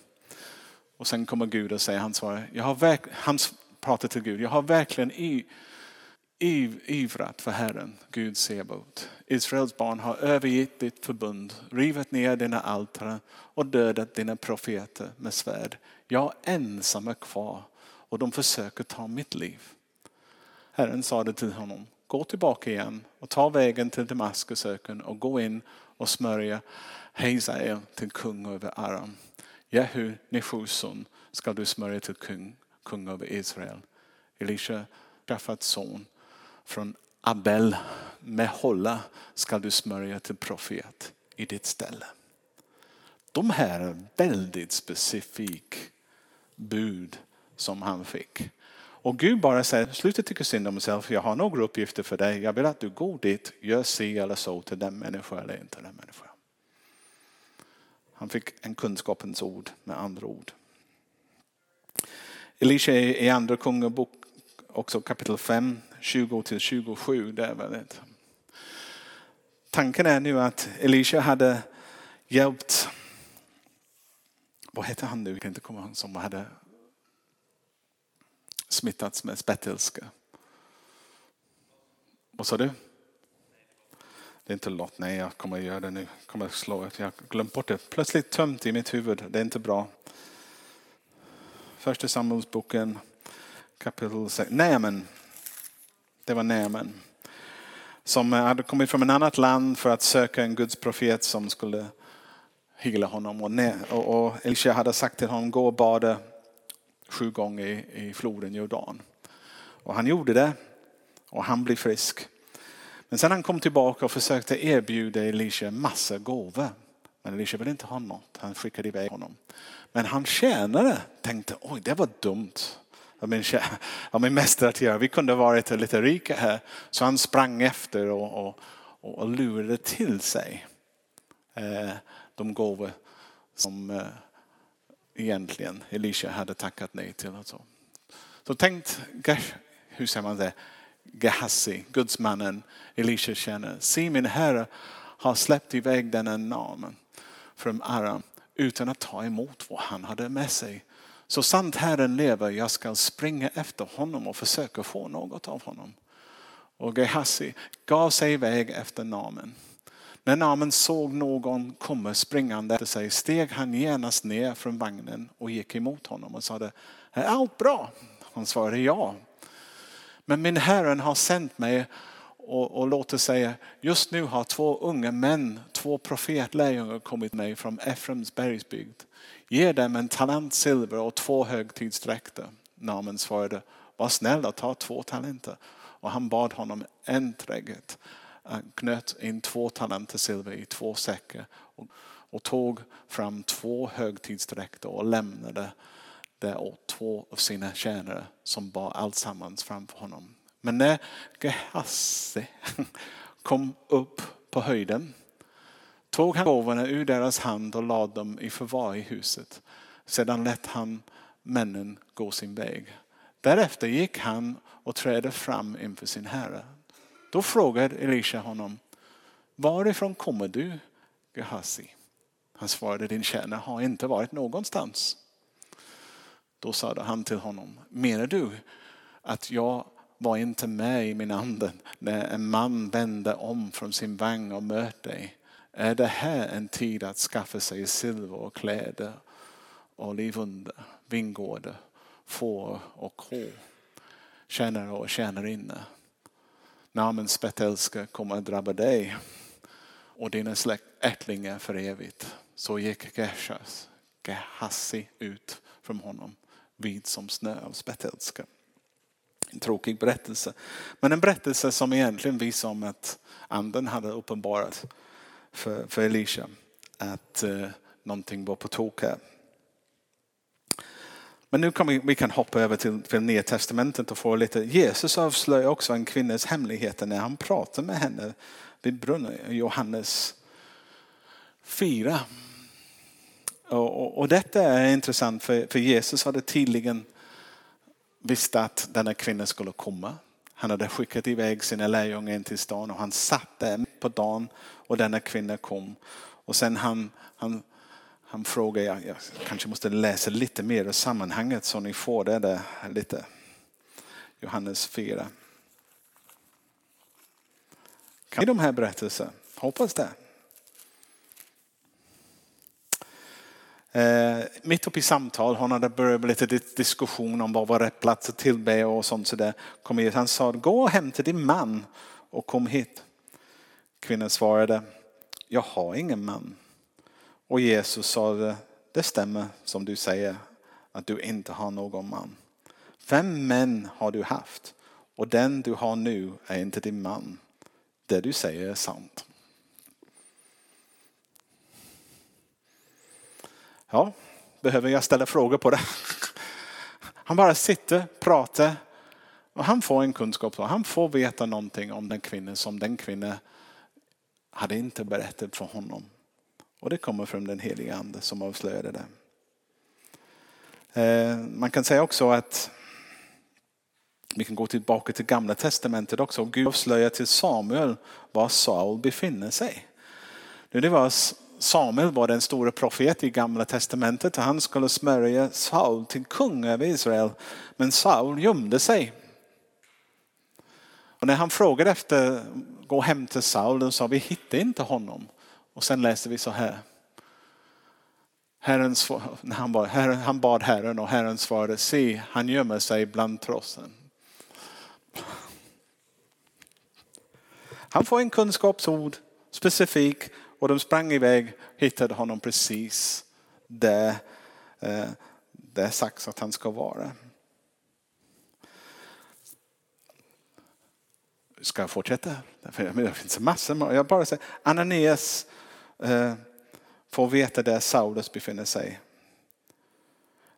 [0.97, 3.37] Och sen kommer Gud och säger, han svarar, jag har verk, han
[3.81, 5.45] pratar till Gud, jag har verkligen i, i,
[6.43, 9.09] ivrat för Herren, Gud Sebot.
[9.27, 15.33] Israels barn har övergett ditt förbund, rivit ner dina altare och dödat dina profeter med
[15.33, 15.77] svärd.
[16.07, 19.61] Jag ensam är kvar och de försöker ta mitt liv.
[20.71, 25.61] Herren sade till honom, gå tillbaka igen och ta vägen till Damaskusöken och gå in
[25.97, 26.61] och smörja
[27.13, 29.17] Hazael till kung över Aram.
[29.69, 33.79] Jehu, Nishus son, ska du smörja till kung, kung över Israel.
[34.39, 34.85] Elisha
[35.27, 36.05] Shafats son
[36.65, 37.75] från Abel
[38.19, 38.99] med hålla
[39.33, 42.05] ska du smörja till profet i ditt ställe.
[43.31, 45.75] De här är väldigt specifik
[46.55, 47.17] bud
[47.55, 48.49] som han fick.
[49.03, 52.17] Och Gud bara säger, sluta tycka synd om dig själv, jag har några uppgifter för
[52.17, 52.39] dig.
[52.39, 55.81] Jag vill att du går dit, gör si eller så till den människan eller inte
[55.81, 56.27] den människan.
[58.13, 60.51] Han fick en kunskapens ord med andra ord.
[62.59, 64.11] Elisha i andra kungabok,
[64.67, 67.31] också kapitel 5, 20 till 27.
[67.31, 68.01] Där var det.
[69.69, 71.61] Tanken är nu att Elisha hade
[72.27, 72.89] hjälpt,
[74.71, 76.45] vad heter han nu, jag kan inte komma ihåg, som hade
[78.67, 80.05] smittats med spettelska.
[82.31, 82.69] Vad sa du?
[84.45, 86.01] Det är inte Lot, nej jag kommer att göra det nu.
[86.01, 87.89] Jag kommer att slå Jag har glömt bort det.
[87.89, 89.23] Plötsligt tömt i mitt huvud.
[89.29, 89.87] Det är inte bra.
[91.77, 92.99] Första Samuelsboken
[93.77, 94.51] kapitel 6.
[94.51, 95.07] Nej, men.
[96.25, 96.93] Det var Nämen.
[98.03, 101.49] Som eh, hade kommit från ett annat land för att söka en Guds profet som
[101.49, 101.85] skulle
[102.77, 103.41] hylla honom.
[103.89, 106.17] Och, och Elisha hade sagt till honom, gå och bada
[107.07, 109.01] sju gånger i, i floden Jordan.
[109.83, 110.51] Och han gjorde det
[111.29, 112.27] och han blev frisk.
[113.09, 116.69] Men sen han kom tillbaka och försökte erbjuda Elisha massa gåvor.
[117.23, 118.37] Men Elisha ville inte ha något.
[118.37, 119.35] Han skickade iväg honom.
[119.91, 122.53] Men han tjänade tänkte, oj det var dumt
[123.23, 123.43] av min,
[124.11, 124.97] av min mästare att göra.
[124.97, 126.59] Vi kunde varit lite rika här.
[126.89, 128.59] Så han sprang efter och, och,
[129.01, 130.67] och lurade till sig
[131.53, 131.89] eh,
[132.35, 132.91] de gåvor
[133.55, 134.01] som eh,
[135.15, 137.29] egentligen Elisha hade tackat nej till.
[137.29, 137.61] Och så.
[138.47, 139.01] så tänkt,
[139.87, 140.53] hur säger man det?
[141.03, 142.63] Gehazi, gudsmannen
[142.95, 143.77] Elisha känner.
[143.79, 146.95] Se min herre har släppt iväg denna namen
[147.55, 148.21] från Aram
[148.55, 150.83] utan att ta emot vad han hade med sig.
[151.33, 155.93] Så sant Herren lever, jag ska springa efter honom och försöka få något av honom.
[156.77, 157.53] Och Gehazi
[157.85, 159.53] gav sig iväg efter namen.
[160.23, 165.51] När Namen såg någon komma springande efter sig steg han genast ner från vagnen och
[165.51, 166.71] gick emot honom och sade,
[167.11, 167.91] är allt bra?
[168.33, 169.15] Han svarade ja.
[170.25, 171.85] Men min Herren har sänt mig
[172.37, 177.79] och, och låter säga, just nu har två unga män, två profetlärjungar kommit mig från
[177.79, 179.03] Efraims bergsbygd.
[179.53, 182.47] Ge dem en talent silver och två högtidsdräkter.
[182.75, 183.61] Namen svarade,
[183.97, 185.57] var snäll och ta två talenter.
[185.75, 187.97] Och han bad honom enträget
[188.49, 191.87] eh, knöt in två talenter silver i två säckar och,
[192.29, 195.71] och tog fram två högtidsdräkter och lämnade
[196.39, 200.35] det åt två av sina tjänare som bar alltsammans framför honom.
[200.61, 200.97] Men när
[201.41, 202.47] Gehazi
[203.41, 205.13] kom upp på höjden
[206.13, 209.61] tog han gåvorna ur deras hand och lade dem i förvar i huset.
[210.05, 211.03] Sedan lät han
[211.43, 212.97] männen gå sin väg.
[213.41, 216.65] Därefter gick han och trädde fram inför sin herre.
[217.31, 218.79] Då frågade Elisha honom,
[219.55, 220.79] varifrån kommer du
[221.35, 221.89] Gehazi?
[222.57, 225.17] Han svarade, din tjänare har inte varit någonstans.
[226.59, 228.49] Då sade han till honom, menar du
[229.21, 229.85] att jag
[230.17, 234.63] var inte med i min ande när en man vände om från sin vagn och
[234.63, 235.37] mötte dig?
[235.73, 239.13] Är det här en tid att skaffa sig silver och kläder,
[239.95, 241.75] olivunder, vingårdar,
[242.25, 243.51] får och kor,
[244.47, 245.81] tjänare och tjänarinnor?
[246.93, 249.15] namens spetälska kommer att drabba dig
[250.17, 250.55] och dina
[250.99, 252.35] ättlingar för evigt.
[252.55, 253.89] Så gick Geshas,
[254.27, 256.35] Gehassi ut från honom,
[256.77, 258.45] vit som snö av spetälska.
[259.49, 260.53] En tråkig berättelse.
[260.99, 264.85] Men en berättelse som egentligen visar om att anden hade uppenbarat
[265.53, 266.47] för, för Elisha
[266.97, 267.67] att eh,
[268.03, 269.17] någonting var på tok här.
[271.49, 274.59] Men nu kan vi, vi kan hoppa över till, till Nya Testamentet och få lite.
[274.59, 278.33] Jesus avslöjar också en kvinnas hemligheter när han pratar med henne
[278.81, 280.35] vid brunnen, Johannes
[281.63, 282.19] 4.
[283.67, 287.05] Och, och, och, detta är intressant för, för Jesus hade tydligen
[288.19, 290.15] visst att denna kvinna skulle komma.
[290.53, 294.47] Han hade skickat iväg sina lärjungar in till stan och han satt där på dagen
[294.87, 295.95] och denna kvinna kom.
[296.45, 297.63] Och sen han, han,
[298.25, 302.39] han frågade, jag, jag kanske måste läsa lite mer av sammanhanget så ni får det
[302.39, 303.25] där lite.
[304.39, 305.27] Johannes 4.
[308.29, 309.31] Kan ni de här berättelserna?
[309.55, 310.09] Hoppas det.
[313.91, 317.99] Eh, mitt uppe i samtal, hon hade börjat med lite diskussion om vad var rätt
[317.99, 319.53] plats att tillbe och sånt sådär.
[319.83, 320.13] Kom hit.
[320.13, 321.85] Han sa, gå och hämta din man
[322.29, 323.03] och kom hit.
[324.03, 324.81] Kvinnan svarade,
[325.47, 326.55] jag har ingen man.
[327.47, 328.55] Och Jesus sa, det,
[328.91, 330.35] det stämmer som du säger
[330.91, 332.35] att du inte har någon man.
[332.99, 334.73] Fem män har du haft
[335.15, 337.37] och den du har nu är inte din man.
[338.05, 339.25] Det du säger är sant.
[343.89, 344.11] Ja,
[344.61, 345.79] behöver jag ställa frågor på det?
[347.13, 348.75] Han bara sitter, pratar
[349.53, 350.55] och han får en kunskap.
[350.57, 353.35] Han får veta någonting om den kvinnan som den kvinnan
[354.53, 356.05] hade inte berättat för honom.
[356.79, 359.05] Och det kommer från den heliga ande som avslöjade det.
[361.01, 362.71] Eh, man kan säga också att
[364.35, 366.45] vi kan gå tillbaka till gamla testamentet också.
[366.45, 367.95] Gud avslöjar till Samuel
[368.31, 369.87] var Saul befinner sig.
[370.69, 371.11] Det var
[371.59, 376.65] Samuel var den stora profet i gamla testamentet och han skulle smörja Saul till kung
[376.65, 377.29] över Israel.
[377.77, 379.13] Men Saul gömde sig.
[381.19, 382.43] Och när han frågade efter,
[382.87, 385.27] gå hem till Saul, och sa vi hittar inte honom.
[385.73, 386.79] Och sen läste vi så här.
[388.59, 388.95] Herren,
[389.41, 393.41] när han, bad, herren, han bad Herren och Herren svarade, se han gömmer sig bland
[393.41, 393.93] trossen.
[397.69, 399.15] Han får en kunskapsord
[399.51, 400.23] specifik
[400.59, 403.25] och de sprang iväg hittade honom precis
[403.67, 404.15] där
[404.79, 405.09] eh,
[405.51, 407.11] det är sagt att han ska vara.
[411.63, 412.35] Ska jag fortsätta?
[412.61, 413.93] Det finns massor.
[413.93, 415.45] Jag bara säger, Ananias
[416.03, 416.33] eh,
[417.11, 418.99] får veta där Saulus befinner sig.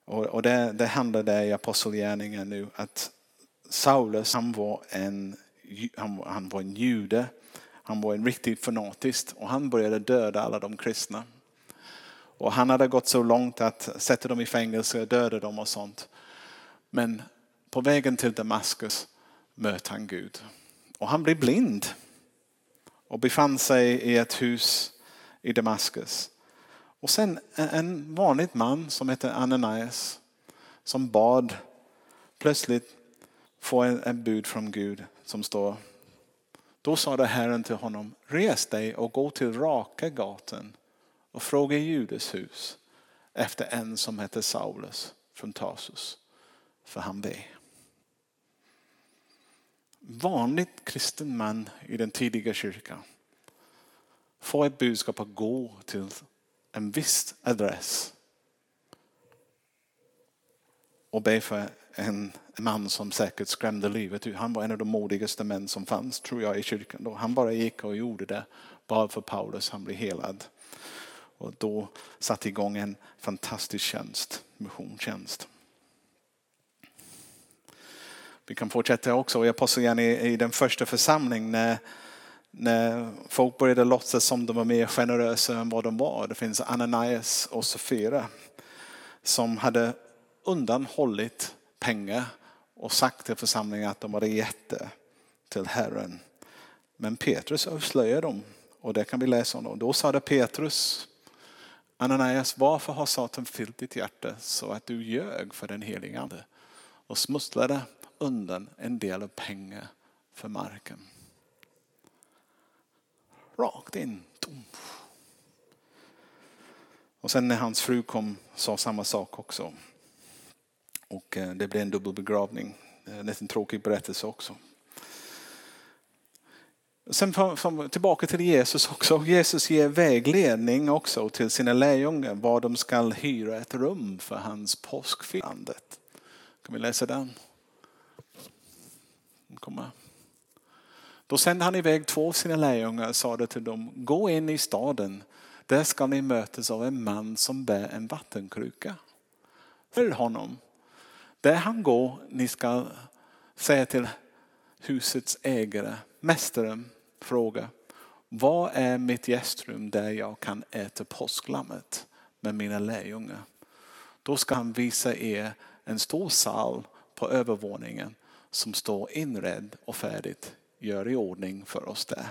[0.05, 3.11] Och, det, det handlar där i apostelgärningen nu att
[3.69, 5.35] Saulus han var en,
[5.97, 7.25] han, han var en jude
[7.87, 11.23] han var en riktigt fanatisk och han började döda alla de kristna.
[12.37, 16.09] Och han hade gått så långt att sätta dem i fängelse döda dem och sånt.
[16.89, 17.21] Men
[17.69, 19.07] på vägen till Damaskus
[19.55, 20.39] mötte han Gud.
[20.97, 21.85] Och han blev blind.
[23.07, 24.91] Och befann sig i ett hus
[25.41, 26.29] i Damaskus.
[26.99, 30.19] Och sen en vanlig man som heter Ananias
[30.83, 31.57] som bad
[32.37, 32.95] plötsligt
[33.59, 35.75] få en bud från Gud som står
[36.85, 40.75] då sade Herren till honom, res dig och gå till raka gatan
[41.31, 42.77] och fråga i Judas hus
[43.33, 46.17] efter en som heter Saulus från Tarsus.
[46.83, 47.54] För han ber.
[50.07, 52.99] Vanligt kristen man i den tidiga kyrkan
[54.39, 56.07] får ett budskap att gå till
[56.71, 58.13] en viss adress
[61.09, 64.33] och be för en man som säkert skrämde livet ur.
[64.33, 67.03] Han var en av de modigaste män som fanns tror jag i kyrkan.
[67.03, 67.13] Då.
[67.13, 68.45] Han bara gick och gjorde det.
[68.87, 70.43] Bad för Paulus, han blev helad.
[71.37, 71.87] Och då
[72.19, 75.47] satte igång en fantastisk tjänst, missionstjänst.
[78.47, 81.77] Vi kan fortsätta också och jag passar gärna i den första församlingen när,
[82.51, 86.27] när folk började låtsas som de var mer generösa än vad de var.
[86.27, 88.25] Det finns Ananias och Sofira
[89.23, 89.93] som hade
[90.45, 92.23] undanhållit pengar
[92.75, 94.89] och sagt till församlingen att de hade gett det
[95.49, 96.19] till Herren.
[96.97, 98.43] Men Petrus avslöjade dem
[98.81, 99.79] och det kan vi läsa om.
[99.79, 101.07] Då sa det Petrus,
[101.97, 106.43] Ananias, varför har Satan fyllt ditt hjärta så att du ljög för den helige Ande
[107.07, 107.81] och smusslade
[108.17, 109.87] undan en del av pengar
[110.33, 110.99] för marken?
[113.57, 114.23] Rakt in.
[117.21, 119.73] Och sen när hans fru kom sa samma sak också.
[121.07, 122.75] Och eh, det blev en dubbel begravning.
[123.05, 124.55] En tråkig berättelse också.
[127.09, 127.33] Sen
[127.89, 129.23] tillbaka till Jesus också.
[129.25, 134.75] Jesus ger vägledning också till sina lärjungar var de ska hyra ett rum för hans
[134.75, 135.99] påskfirandet.
[136.61, 137.33] Kan vi läsa den?
[139.55, 139.91] Komma.
[141.27, 144.57] Då sände han iväg två av sina lärjungar och sade till dem, gå in i
[144.57, 145.23] staden.
[145.65, 148.95] Där ska ni mötas av en man som bär en vattenkruka.
[149.91, 150.57] Följ honom
[151.41, 152.85] där han går, ni ska
[153.55, 154.07] säga till
[154.79, 156.89] husets ägare, mästaren,
[157.21, 157.69] fråga,
[158.29, 162.07] vad är mitt gästrum där jag kan äta påsklammet
[162.39, 163.41] med mina lärjungar?
[164.23, 165.53] Då ska han visa er
[165.83, 168.15] en stor sal på övervåningen
[168.55, 170.55] som står inredd och färdigt.
[170.79, 172.27] Gör i ordning för oss där.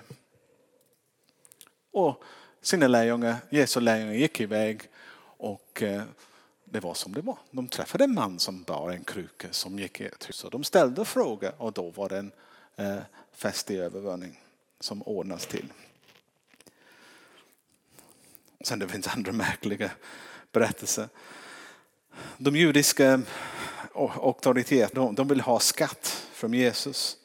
[1.90, 2.24] Och
[2.60, 4.80] sina lärjungar, Jesu lärjungar gick iväg
[5.36, 6.02] och eh,
[6.64, 7.38] det var som det var.
[7.50, 10.64] De träffade en man som bar en kruka som gick i ett hus och de
[10.64, 12.32] ställde frågor och då var det en
[12.72, 14.40] festlig fest i övervåning
[14.80, 15.72] som ordnas till.
[18.60, 19.90] Sen det finns andra märkliga
[20.52, 21.08] berättelser.
[22.36, 23.22] De judiska
[23.94, 27.16] auktoritet, de vill ha skatt från Jesus.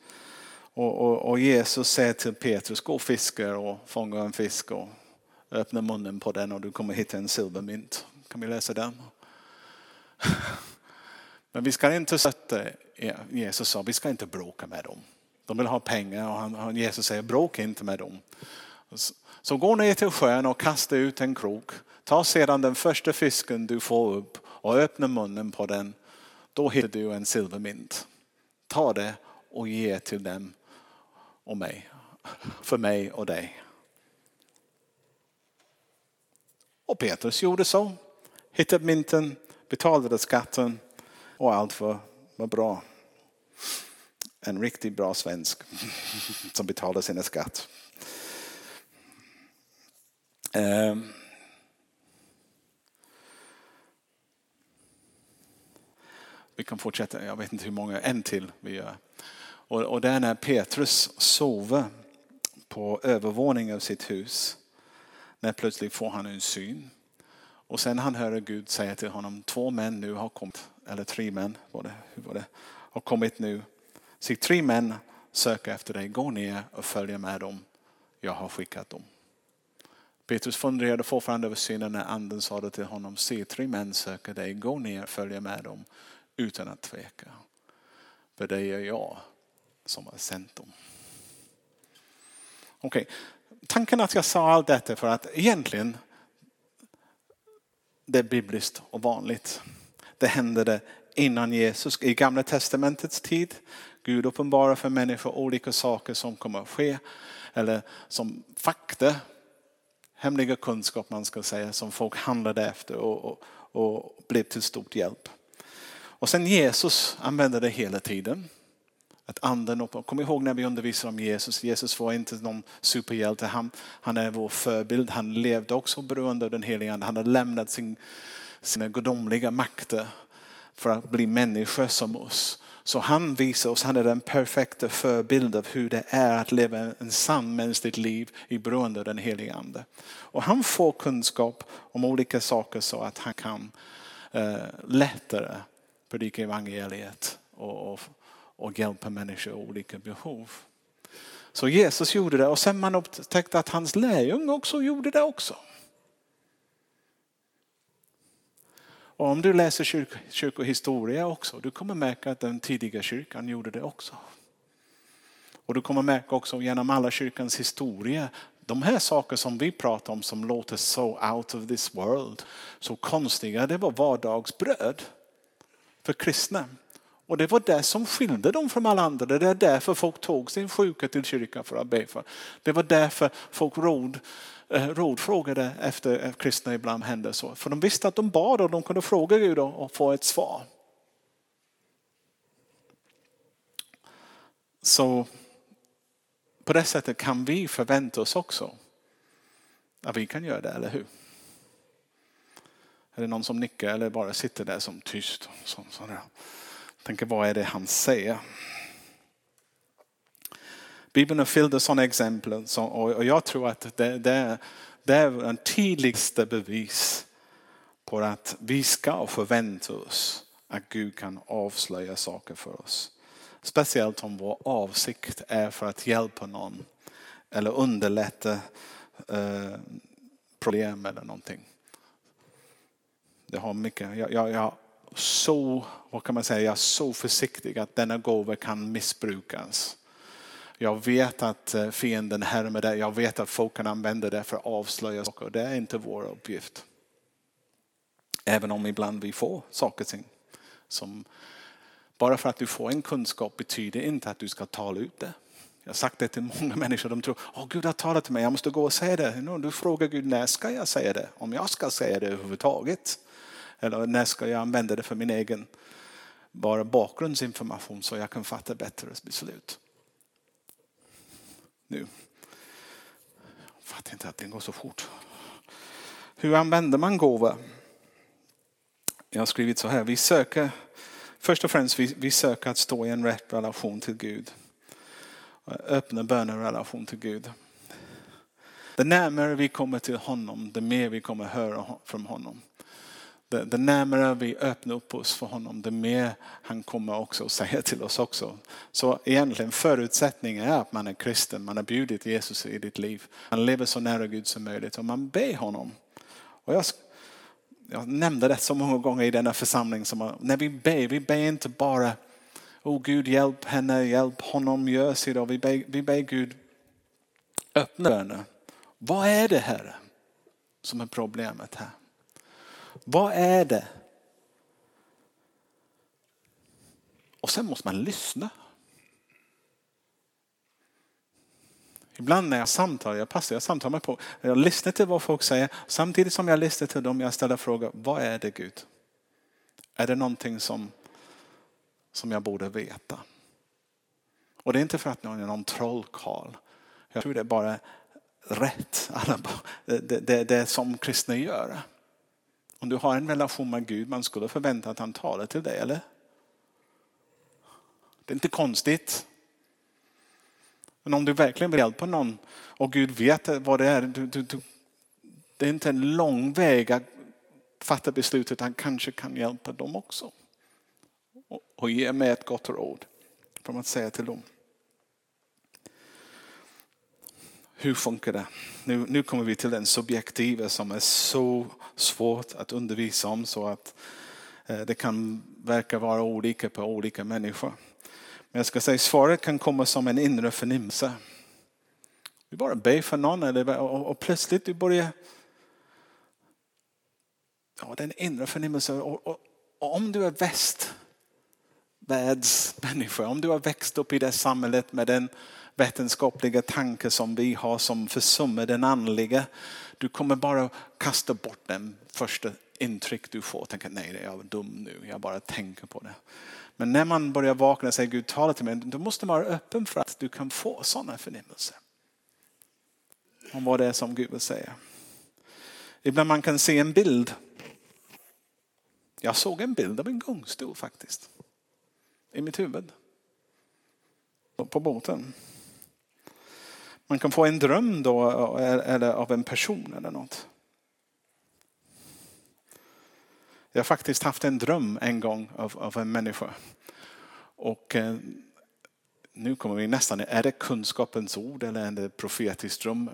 [0.74, 4.88] Och, och, och, Jesus säger till Petrus, gå och fiska och fånga en fisk och
[5.52, 8.06] öppna munnen på den och du kommer hitta en silvermynt.
[8.28, 9.02] Kan vi läsa den?
[11.52, 12.62] Men vi ska inte sätta,
[13.32, 14.98] Jesus sa, vi ska inte bråka med dem.
[15.46, 18.20] De vill ha pengar och han, Jesus säger, bråka inte med dem.
[19.42, 21.72] Så gå ner till sjön och kasta ut en krok.
[22.04, 25.94] Ta sedan den första fisken du får upp och öppna munnen på den.
[26.60, 28.08] Då hittar du en silvermynt.
[28.68, 29.14] Ta det
[29.50, 30.54] och ge till dem
[31.44, 31.90] och mig.
[32.62, 33.62] För mig och dig.
[36.86, 37.92] Och Petrus gjorde så.
[38.52, 39.36] Hittade mynten,
[39.70, 40.80] betalade skatten
[41.38, 42.00] och allt var,
[42.36, 42.84] var bra.
[44.42, 45.64] En riktigt bra svensk
[46.54, 47.68] som betalade sina skatt.
[50.54, 51.14] Um.
[56.60, 58.98] Vi kan fortsätta, jag vet inte hur många, en till vi gör.
[59.44, 61.84] Och, och det är när Petrus sover
[62.68, 64.58] på övervåningen av sitt hus.
[65.40, 66.90] När plötsligt får han en syn.
[67.42, 71.32] Och sen han hör Gud säga till honom, två män nu har kommit, eller tre
[71.32, 73.62] män var det, hur var det, har kommit nu.
[74.20, 74.94] Se tre män
[75.32, 77.60] söker efter dig, gå ner och följ med dem.
[78.22, 79.04] Jag har skickat dem.
[80.28, 84.34] Petrus funderade fortfarande över synen när anden sa det till honom, se tre män söker
[84.34, 85.86] dig, gå ner och följ med dem
[86.40, 87.32] utan att tveka.
[88.38, 89.18] För det är jag
[89.86, 90.72] som har sänt dem.
[92.82, 93.58] Okej, okay.
[93.68, 95.98] tanken att jag sa allt detta för att egentligen
[98.06, 99.62] det är bibliskt och vanligt.
[100.18, 100.82] Det hände det
[101.16, 103.56] innan Jesus, i gamla testamentets tid.
[104.04, 106.98] Gud uppenbarar för människor olika saker som kommer att ske.
[107.54, 109.16] Eller som fakta,
[110.16, 114.96] hemliga kunskap man ska säga, som folk handlade efter och, och, och blev till stort
[114.96, 115.30] hjälp.
[116.20, 118.50] Och sen Jesus använder det hela tiden.
[119.26, 120.06] Att anden upp.
[120.06, 121.64] Kom ihåg när vi undervisar om Jesus.
[121.64, 123.46] Jesus var inte någon superhjälte.
[123.46, 125.10] Han, han är vår förebild.
[125.10, 127.06] Han levde också beroende av den heliga ande.
[127.06, 127.96] Han har lämnat sin,
[128.62, 130.08] sina gudomliga makter
[130.76, 132.60] för att bli människa som oss.
[132.84, 136.78] Så han visar oss, han är den perfekta förebild av hur det är att leva
[137.00, 139.86] en sann mänskligt liv i beroende av den heliga ande.
[140.06, 143.72] Och han får kunskap om olika saker så att han kan
[144.32, 144.56] eh,
[144.88, 145.56] lättare
[146.10, 148.00] predika evangeliet och, och,
[148.56, 150.52] och hjälpa människor med olika behov.
[151.54, 155.56] Så Jesus gjorde det och sen man upptäckte att hans lärjungar också gjorde det också.
[159.20, 163.72] Och om du läser kyrk, kyrkohistoria också, du kommer märka att den tidiga kyrkan gjorde
[163.72, 164.16] det också.
[165.66, 168.30] Och du kommer märka också genom alla kyrkans historia,
[168.66, 172.44] de här saker som vi pratar om som låter så out of this world,
[172.80, 175.02] så konstiga, det var vardagsbröd
[176.10, 176.66] för kristna.
[177.28, 179.26] Och det var det som skilde dem från alla andra.
[179.26, 182.24] Det är därför folk tog sin sjuka till kyrkan för att be för.
[182.64, 184.20] Det var därför folk råd,
[184.70, 187.56] eh, rådfrågade efter eh, kristna ibland hände så.
[187.56, 190.62] För de visste att de bad och de kunde fråga Gud och få ett svar.
[194.82, 195.26] Så
[196.64, 198.72] på det sättet kan vi förvänta oss också
[200.04, 201.06] att vi kan göra det, eller hur?
[203.20, 205.50] Är det någon som nickar eller bara sitter där som tyst?
[205.64, 206.20] Som, sådär.
[207.04, 208.38] Tänker vad är det han säger?
[211.14, 214.58] Bibeln är fylld av sådana exempel och jag tror att det, det,
[215.04, 217.26] det är den tydligaste bevis
[218.06, 223.12] på att vi ska förvänta oss att Gud kan avslöja saker för oss.
[223.62, 226.86] Speciellt om vår avsikt är för att hjälpa någon
[227.50, 228.60] eller underlätta
[229.28, 229.76] eh,
[230.60, 231.66] problem eller någonting.
[233.52, 234.74] Det har mycket, jag, jag, jag,
[235.16, 239.98] så, vad kan man säga, jag är så försiktig att denna gåva kan missbrukas.
[240.78, 244.58] Jag vet att eh, fienden härmar det, jag vet att folk kan använda det för
[244.58, 245.50] att avslöja saker.
[245.50, 246.86] Det är inte vår uppgift.
[248.46, 250.24] Även om ibland vi får saker och ting.
[250.88, 251.26] Som,
[252.18, 255.34] bara för att du får en kunskap betyder inte att du ska tala ut det.
[255.84, 258.44] Jag har sagt det till många människor, de tror, åh Gud har talat till mig,
[258.44, 259.58] jag måste gå och säga det.
[259.60, 261.30] Du frågar Gud, när ska jag säga det?
[261.38, 263.20] Om jag ska säga det överhuvudtaget.
[263.80, 265.68] Eller när ska jag använda det för min egen
[266.52, 269.80] bara bakgrundsinformation så jag kan fatta bättre beslut.
[271.88, 272.08] Nu.
[273.58, 275.10] Jag fattar inte att det går så fort.
[276.36, 277.56] Hur använder man gåvor?
[279.30, 280.70] Jag har skrivit så här, vi söker,
[281.40, 284.52] först och främst vi, vi söker att stå i en rätt relation till Gud.
[285.66, 287.52] Öppna bönerelation till Gud.
[288.96, 292.62] Det närmare vi kommer till honom, det mer vi kommer höra från honom.
[293.50, 297.52] Det, det närmare vi öppnar upp oss för honom, det mer han kommer också att
[297.52, 298.58] säga till oss också.
[298.92, 303.24] Så egentligen förutsättningen är att man är kristen, man har bjudit Jesus i ditt liv.
[303.50, 305.92] Man lever så nära Gud som möjligt och man ber honom.
[306.40, 306.84] Och jag,
[307.90, 310.06] jag nämnde det så många gånger i denna församling.
[310.06, 312.12] Som, när vi ber, vi ber inte bara
[312.84, 315.46] Oh Gud hjälp henne, hjälp honom, gör sig då.
[315.46, 316.56] Vi ber, vi ber Gud
[317.76, 318.40] öppna henne.
[318.98, 319.96] Vad är det här
[320.82, 321.90] som är problemet här?
[323.04, 323.88] Vad är det?
[327.42, 328.50] Och sen måste man lyssna.
[332.18, 335.44] Ibland när jag samtalar, jag passar, jag samtalar med på, jag lyssnar till vad folk
[335.44, 335.70] säger.
[335.88, 337.92] Samtidigt som jag lyssnar till dem, jag ställer frågor.
[337.94, 338.86] Vad är det Gud?
[339.96, 340.92] Är det någonting som,
[342.12, 343.20] som jag borde veta?
[344.64, 346.58] Och det är inte för att någon är någon trollkarl.
[347.12, 347.80] Jag tror det är bara
[348.42, 349.12] rätt.
[349.86, 351.78] Det, det, det som kristna gör.
[352.80, 355.78] Om du har en relation med Gud, man skulle förvänta att han talar till dig,
[355.78, 356.00] eller?
[358.26, 359.26] Det är inte konstigt.
[361.04, 364.42] Men om du verkligen vill hjälpa någon och Gud vet vad det är, du, du,
[364.42, 364.62] du,
[365.58, 367.04] det är inte en lång väg att
[367.80, 370.32] fatta beslutet att han kanske kan hjälpa dem också.
[371.48, 373.06] Och, och ge mig ett gott råd
[373.64, 374.42] från att säga till dem.
[377.82, 378.48] Hur funkar det?
[378.84, 383.68] Nu, nu kommer vi till den subjektiva som är så svårt att undervisa om så
[383.68, 383.94] att
[384.66, 387.74] eh, det kan verka vara olika på olika människor.
[388.52, 391.12] Men jag ska säga svaret kan komma som en inre förnimmelse.
[392.50, 395.08] Vi bara ber för någon eller, och, och plötsligt du börjar
[397.82, 399.02] Ja, den inre förnimmelsen.
[399.02, 399.38] Och, och,
[399.80, 405.30] och om du är västvärldsmänniska, om du har växt upp i det samhället med den
[405.80, 409.46] vetenskapliga tankar som vi har som försummar den andliga.
[409.98, 413.66] Du kommer bara kasta bort den första intryck du får.
[413.66, 415.08] Tänka nej, jag är dum nu.
[415.10, 416.14] Jag bara tänker på det.
[416.76, 419.48] Men när man börjar vakna och säger Gud tala till mig, då måste man vara
[419.48, 421.78] öppen för att du kan få sådana förnimmelser.
[423.54, 424.74] Om vad det är som Gud vill säga.
[426.04, 427.34] Ibland man kan se en bild.
[429.22, 431.30] Jag såg en bild av en gångstol faktiskt.
[432.34, 432.92] I mitt huvud.
[434.70, 435.34] På båten.
[437.10, 438.30] Man kan få en dröm då
[438.60, 440.48] eh, eller av en person eller något.
[443.72, 446.54] Jag har faktiskt haft en dröm en gång av, av en människa.
[447.56, 448.16] Och eh,
[449.34, 453.10] nu kommer vi nästan, är det kunskapens ord eller är det profetisk dröm?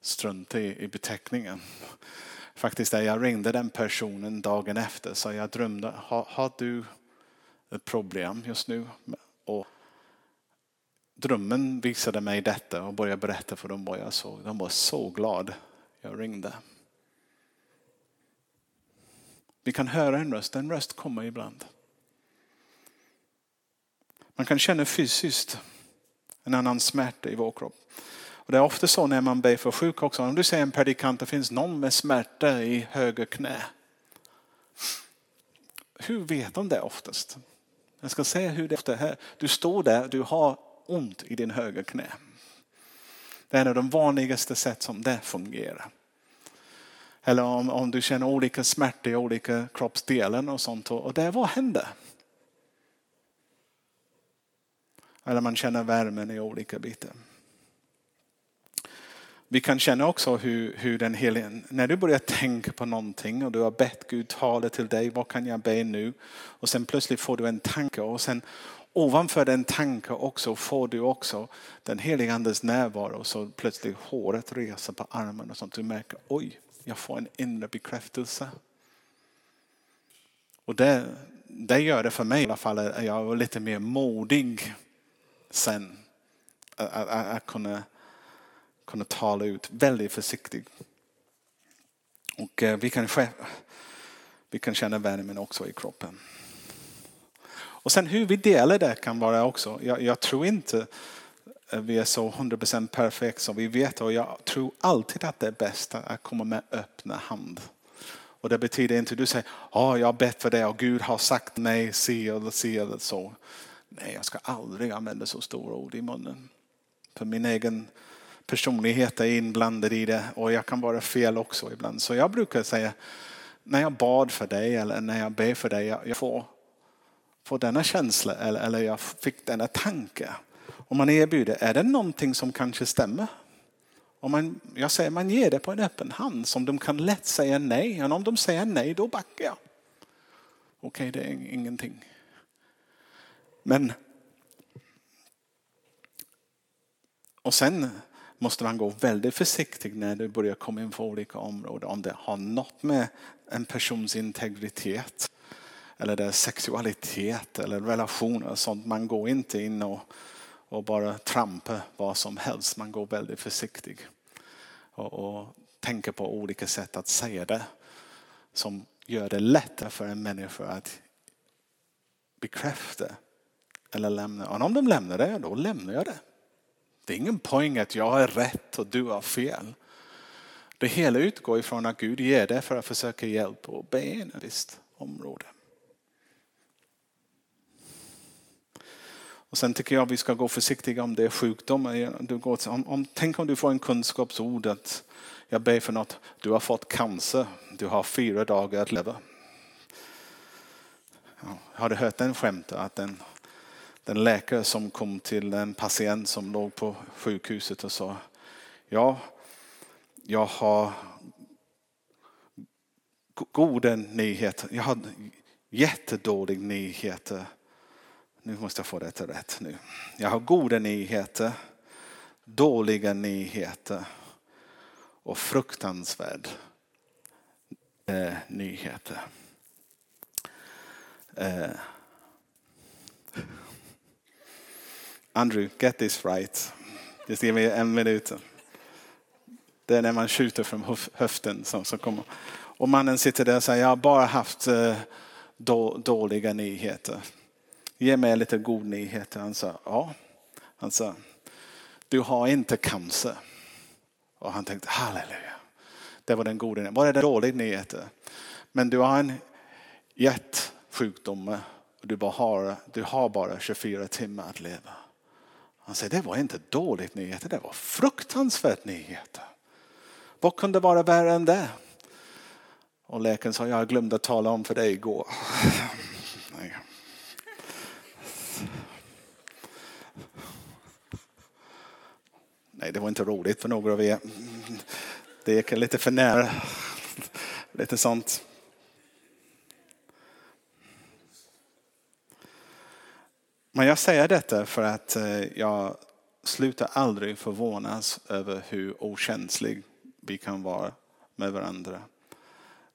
[0.00, 1.60] Strunt i, i beteckningen.
[2.54, 6.84] Faktiskt när jag ringde den personen dagen efter så jag drömde, har, har du
[7.70, 8.86] ett problem just nu?
[11.20, 14.40] Drömmen visade mig detta och började berätta för dem vad jag såg.
[14.44, 15.54] De var så glada.
[16.00, 16.52] Jag ringde.
[19.62, 21.64] Vi kan höra en röst, en röst kommer ibland.
[24.36, 25.58] Man kan känna fysiskt
[26.44, 27.74] en annan smärta i vår kropp.
[28.22, 30.22] Och det är ofta så när man ber för sjuka också.
[30.22, 33.62] Om du säger en predikant, det finns någon med smärta i höger knä.
[35.98, 37.38] Hur vet de det oftast?
[38.00, 39.16] Jag ska säga hur det ofta är.
[39.38, 42.06] Du står där, du har ont i din höger knä.
[43.48, 45.90] Det är en av de vanligaste sätt som det fungerar.
[47.24, 50.90] Eller om, om du känner olika smärtor i olika kroppsdelar och sånt.
[50.90, 51.86] Och det, vad händer?
[55.24, 57.10] Eller man känner värmen i olika bitar.
[59.48, 63.52] Vi kan känna också hur, hur den heliga, när du börjar tänka på någonting och
[63.52, 66.12] du har bett Gud tala till dig, vad kan jag be nu?
[66.32, 68.42] Och sen plötsligt får du en tanke och sen
[68.92, 71.48] ovanför den tanken också får du också
[71.82, 75.74] den heliga andes närvaro så plötsligt håret reser på armen och sånt.
[75.74, 78.50] Du märker, oj, jag får en inre bekräftelse.
[80.64, 81.04] Och det,
[81.46, 84.74] det gör det för mig i alla fall, att jag var lite mer modig
[85.50, 85.98] sen.
[86.76, 87.82] Att, att, att kunna,
[88.84, 90.68] kunna tala ut väldigt försiktigt.
[92.38, 93.08] Och eh, vi kan,
[94.50, 96.18] vi kan känna värmen också i kroppen.
[97.82, 99.78] Och sen hur vi delar det kan vara också.
[99.82, 100.86] Jag, jag tror inte
[101.70, 105.46] eh, vi är så 100% perfekt som vi vet och jag tror alltid att det
[105.46, 107.60] är bäst att komma med öppna hand.
[108.40, 110.78] Och det betyder inte att du säger, ja oh, jag har bett för det och
[110.78, 113.32] Gud har sagt mig si eller si eller så.
[113.88, 116.48] Nej, jag ska aldrig använda så stora ord i munnen.
[117.16, 117.86] För min egen
[118.46, 122.02] personlighet är inblandad i det och jag kan vara fel också ibland.
[122.02, 122.92] Så jag brukar säga
[123.62, 126.44] när jag bad för dig eller när jag ber för dig, jag får,
[127.50, 130.34] får denna känsla eller, eller jag fick denna tanke.
[130.88, 133.26] Om man erbjuder, är det någonting som kanske stämmer?
[134.20, 137.26] Om man, jag säger man ger det på en öppen hand som de kan lätt
[137.26, 138.04] säga nej.
[138.04, 139.56] Och om de säger nej, då backar jag.
[140.80, 142.04] Okej, okay, det är ingenting.
[143.62, 143.92] Men
[147.42, 147.90] och sen
[148.38, 151.88] måste man gå väldigt försiktigt när du börjar komma in på olika områden.
[151.88, 153.08] Om det har något med
[153.48, 155.30] en persons integritet
[156.00, 158.86] eller deras sexualitet eller relationer och sånt.
[158.86, 160.00] Man går inte in och,
[160.68, 162.76] och bara trampar vad som helst.
[162.76, 164.00] Man går väldigt försiktigt
[164.92, 167.62] och, och tänker på olika sätt att säga det
[168.52, 171.00] som gör det lättare för en människa att
[172.40, 173.06] bekräfta
[173.92, 174.48] eller lämna.
[174.48, 176.18] Och om de lämnar det, då lämnar jag det.
[177.04, 179.74] Det är ingen poäng att jag är rätt och du har fel.
[180.78, 184.28] Det hela utgår ifrån att Gud ger det för att försöka hjälpa och be inom
[184.28, 185.44] ett visst område.
[189.50, 192.10] Och sen tycker jag vi ska gå försiktiga om det är sjukdom.
[192.20, 195.04] Du går, om, om, tänk om du får en kunskapsord att
[195.48, 197.46] jag ber för något, du har fått cancer,
[197.78, 199.16] du har fyra dagar att leva.
[201.40, 203.16] Ja, har du hört den skämtet att den
[204.04, 208.16] den läkare som kom till en patient som låg på sjukhuset och sa
[208.88, 209.18] ja,
[210.22, 210.92] jag har
[213.52, 214.68] goda nyheter.
[214.72, 214.98] Jag har
[215.70, 217.44] jättedåliga nyheter.
[218.42, 219.76] Nu måste jag få detta rätt nu.
[220.16, 221.52] Jag har goda nyheter,
[222.44, 224.04] dåliga nyheter
[225.22, 226.48] och fruktansvärd
[228.06, 229.20] eh, nyheter.
[231.36, 231.70] Eh.
[235.32, 236.72] Andrew, get this right.
[237.28, 238.32] Just ge mig en minut.
[239.86, 242.24] Det är när man skjuter från höften som, som kommer.
[242.52, 244.96] Och mannen sitter där och säger, jag har bara haft eh,
[245.56, 247.20] då, dåliga nyheter.
[248.02, 249.34] Ge mig lite god nyhet.
[249.34, 250.14] Han sa, ja.
[250.76, 251.14] Han sa,
[252.08, 253.36] du har inte cancer.
[254.38, 255.52] Och han tänkte, halleluja.
[256.24, 256.94] Det var den goda nyheten.
[256.94, 258.00] Var är den dåliga nyheten?
[258.72, 259.32] Men du har en
[260.14, 261.48] hjärtsjukdom
[262.00, 264.92] och du, bara har, du har bara 24 timmar att leva.
[265.78, 269.44] Han säger det var inte dåligt nyheter, det var fruktansvärt nyheter.
[270.40, 271.68] Vad kunde vara värre än det?
[273.06, 275.26] Och läkaren sa, jag glömde tala om för dig igår.
[282.82, 284.18] Nej, det var inte roligt för några av er.
[285.44, 286.48] Det gick lite för nära.
[287.72, 288.44] Lite sånt.
[293.72, 295.96] Men jag säger detta för att eh, jag
[296.42, 299.82] slutar aldrig förvånas över hur okänslig
[300.20, 300.92] vi kan vara
[301.36, 302.02] med varandra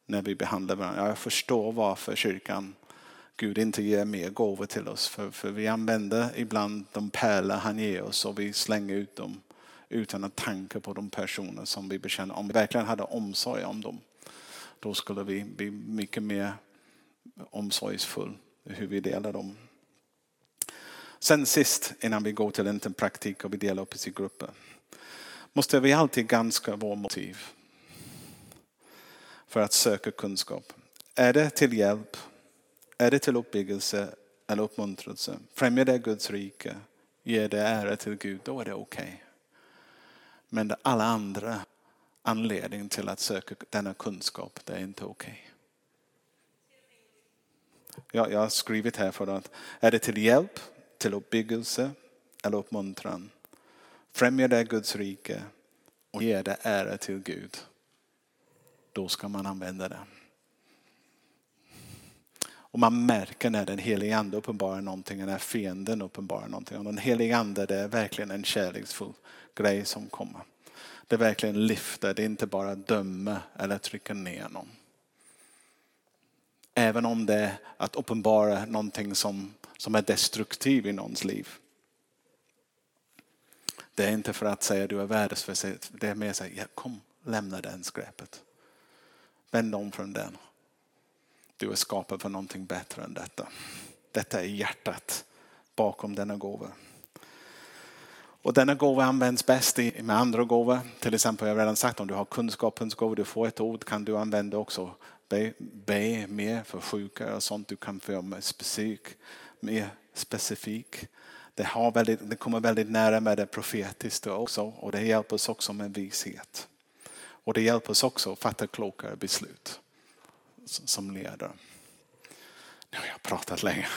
[0.06, 1.08] när vi behandlar varandra.
[1.08, 2.76] Jag förstår varför kyrkan,
[3.38, 5.08] Gud inte ger mer gåvor till oss.
[5.08, 9.42] För, för vi använder ibland de pärlor han ger oss och vi slänger ut dem
[9.90, 12.36] utan att tänka på de personer som vi bekänner.
[12.36, 14.00] Om vi verkligen hade omsorg om dem,
[14.80, 16.54] då skulle vi bli mycket mer
[17.50, 19.58] omsorgsfull hur vi delar dem.
[21.20, 24.50] Sen sist, innan vi går till en praktik och vi delar upp oss i grupper,
[25.54, 27.38] måste vi alltid granska vår motiv
[29.48, 30.74] för att söka kunskap.
[31.16, 32.18] Är det till hjälp?
[32.98, 34.16] Är det till uppbyggelse
[34.48, 35.38] eller uppmuntrelse?
[35.54, 36.76] Främjar det Guds rike?
[37.24, 38.40] Ger det ära till Gud?
[38.44, 39.04] Då är det okej.
[39.04, 39.25] Okay.
[40.56, 41.60] Men alla andra
[42.22, 45.52] anledningar till att söka denna kunskap, det är inte okej.
[47.90, 48.04] Okay.
[48.12, 50.60] Jag, jag har skrivit här för att är det till hjälp?
[50.98, 51.92] till uppbyggelse
[52.44, 53.30] eller uppmuntran.
[54.12, 55.44] Främjar det Guds rike
[56.12, 57.58] och ger det ära till Gud.
[58.94, 60.00] Då ska man använda det.
[62.48, 66.78] Och man märker när den helige ande uppenbarar någonting, när fienden uppenbarar någonting.
[66.78, 69.14] Och den helige ande det är verkligen en kärleksfull
[69.56, 70.42] grej som kommer.
[71.08, 74.70] Det verkligen lyfter, det är inte bara döma eller trycka ner någon.
[76.74, 81.50] Även om det är att uppenbara någonting som som är destruktiv i någons liv.
[83.96, 86.68] Det är inte för att säga att du är värdelös, det är mer att säga
[86.76, 88.42] kom lämna den skräpet.
[89.52, 90.38] Vänd om från den.
[91.58, 93.48] Du är skapad för någonting bättre än detta.
[94.12, 95.26] Detta är hjärtat
[95.76, 96.72] bakom denna gåva.
[98.46, 100.80] Och denna gåva används bäst med andra gåvor.
[101.00, 103.86] Till exempel, jag har redan sagt, om du har kunskapens gåva, du får ett ord,
[103.86, 104.96] kan du använda också
[105.30, 107.68] be, be mer för sjuka och sånt.
[107.68, 109.02] Du kan få mer specifik
[109.60, 111.08] mer specifik.
[111.56, 115.50] det, har väldigt, det kommer väldigt nära med det profetiska också och det hjälper oss
[115.50, 116.68] också med vishet.
[117.18, 119.80] Och det hjälper oss också att fatta klokare beslut
[120.66, 121.52] som ledare.
[122.92, 123.88] Nu har jag pratat länge.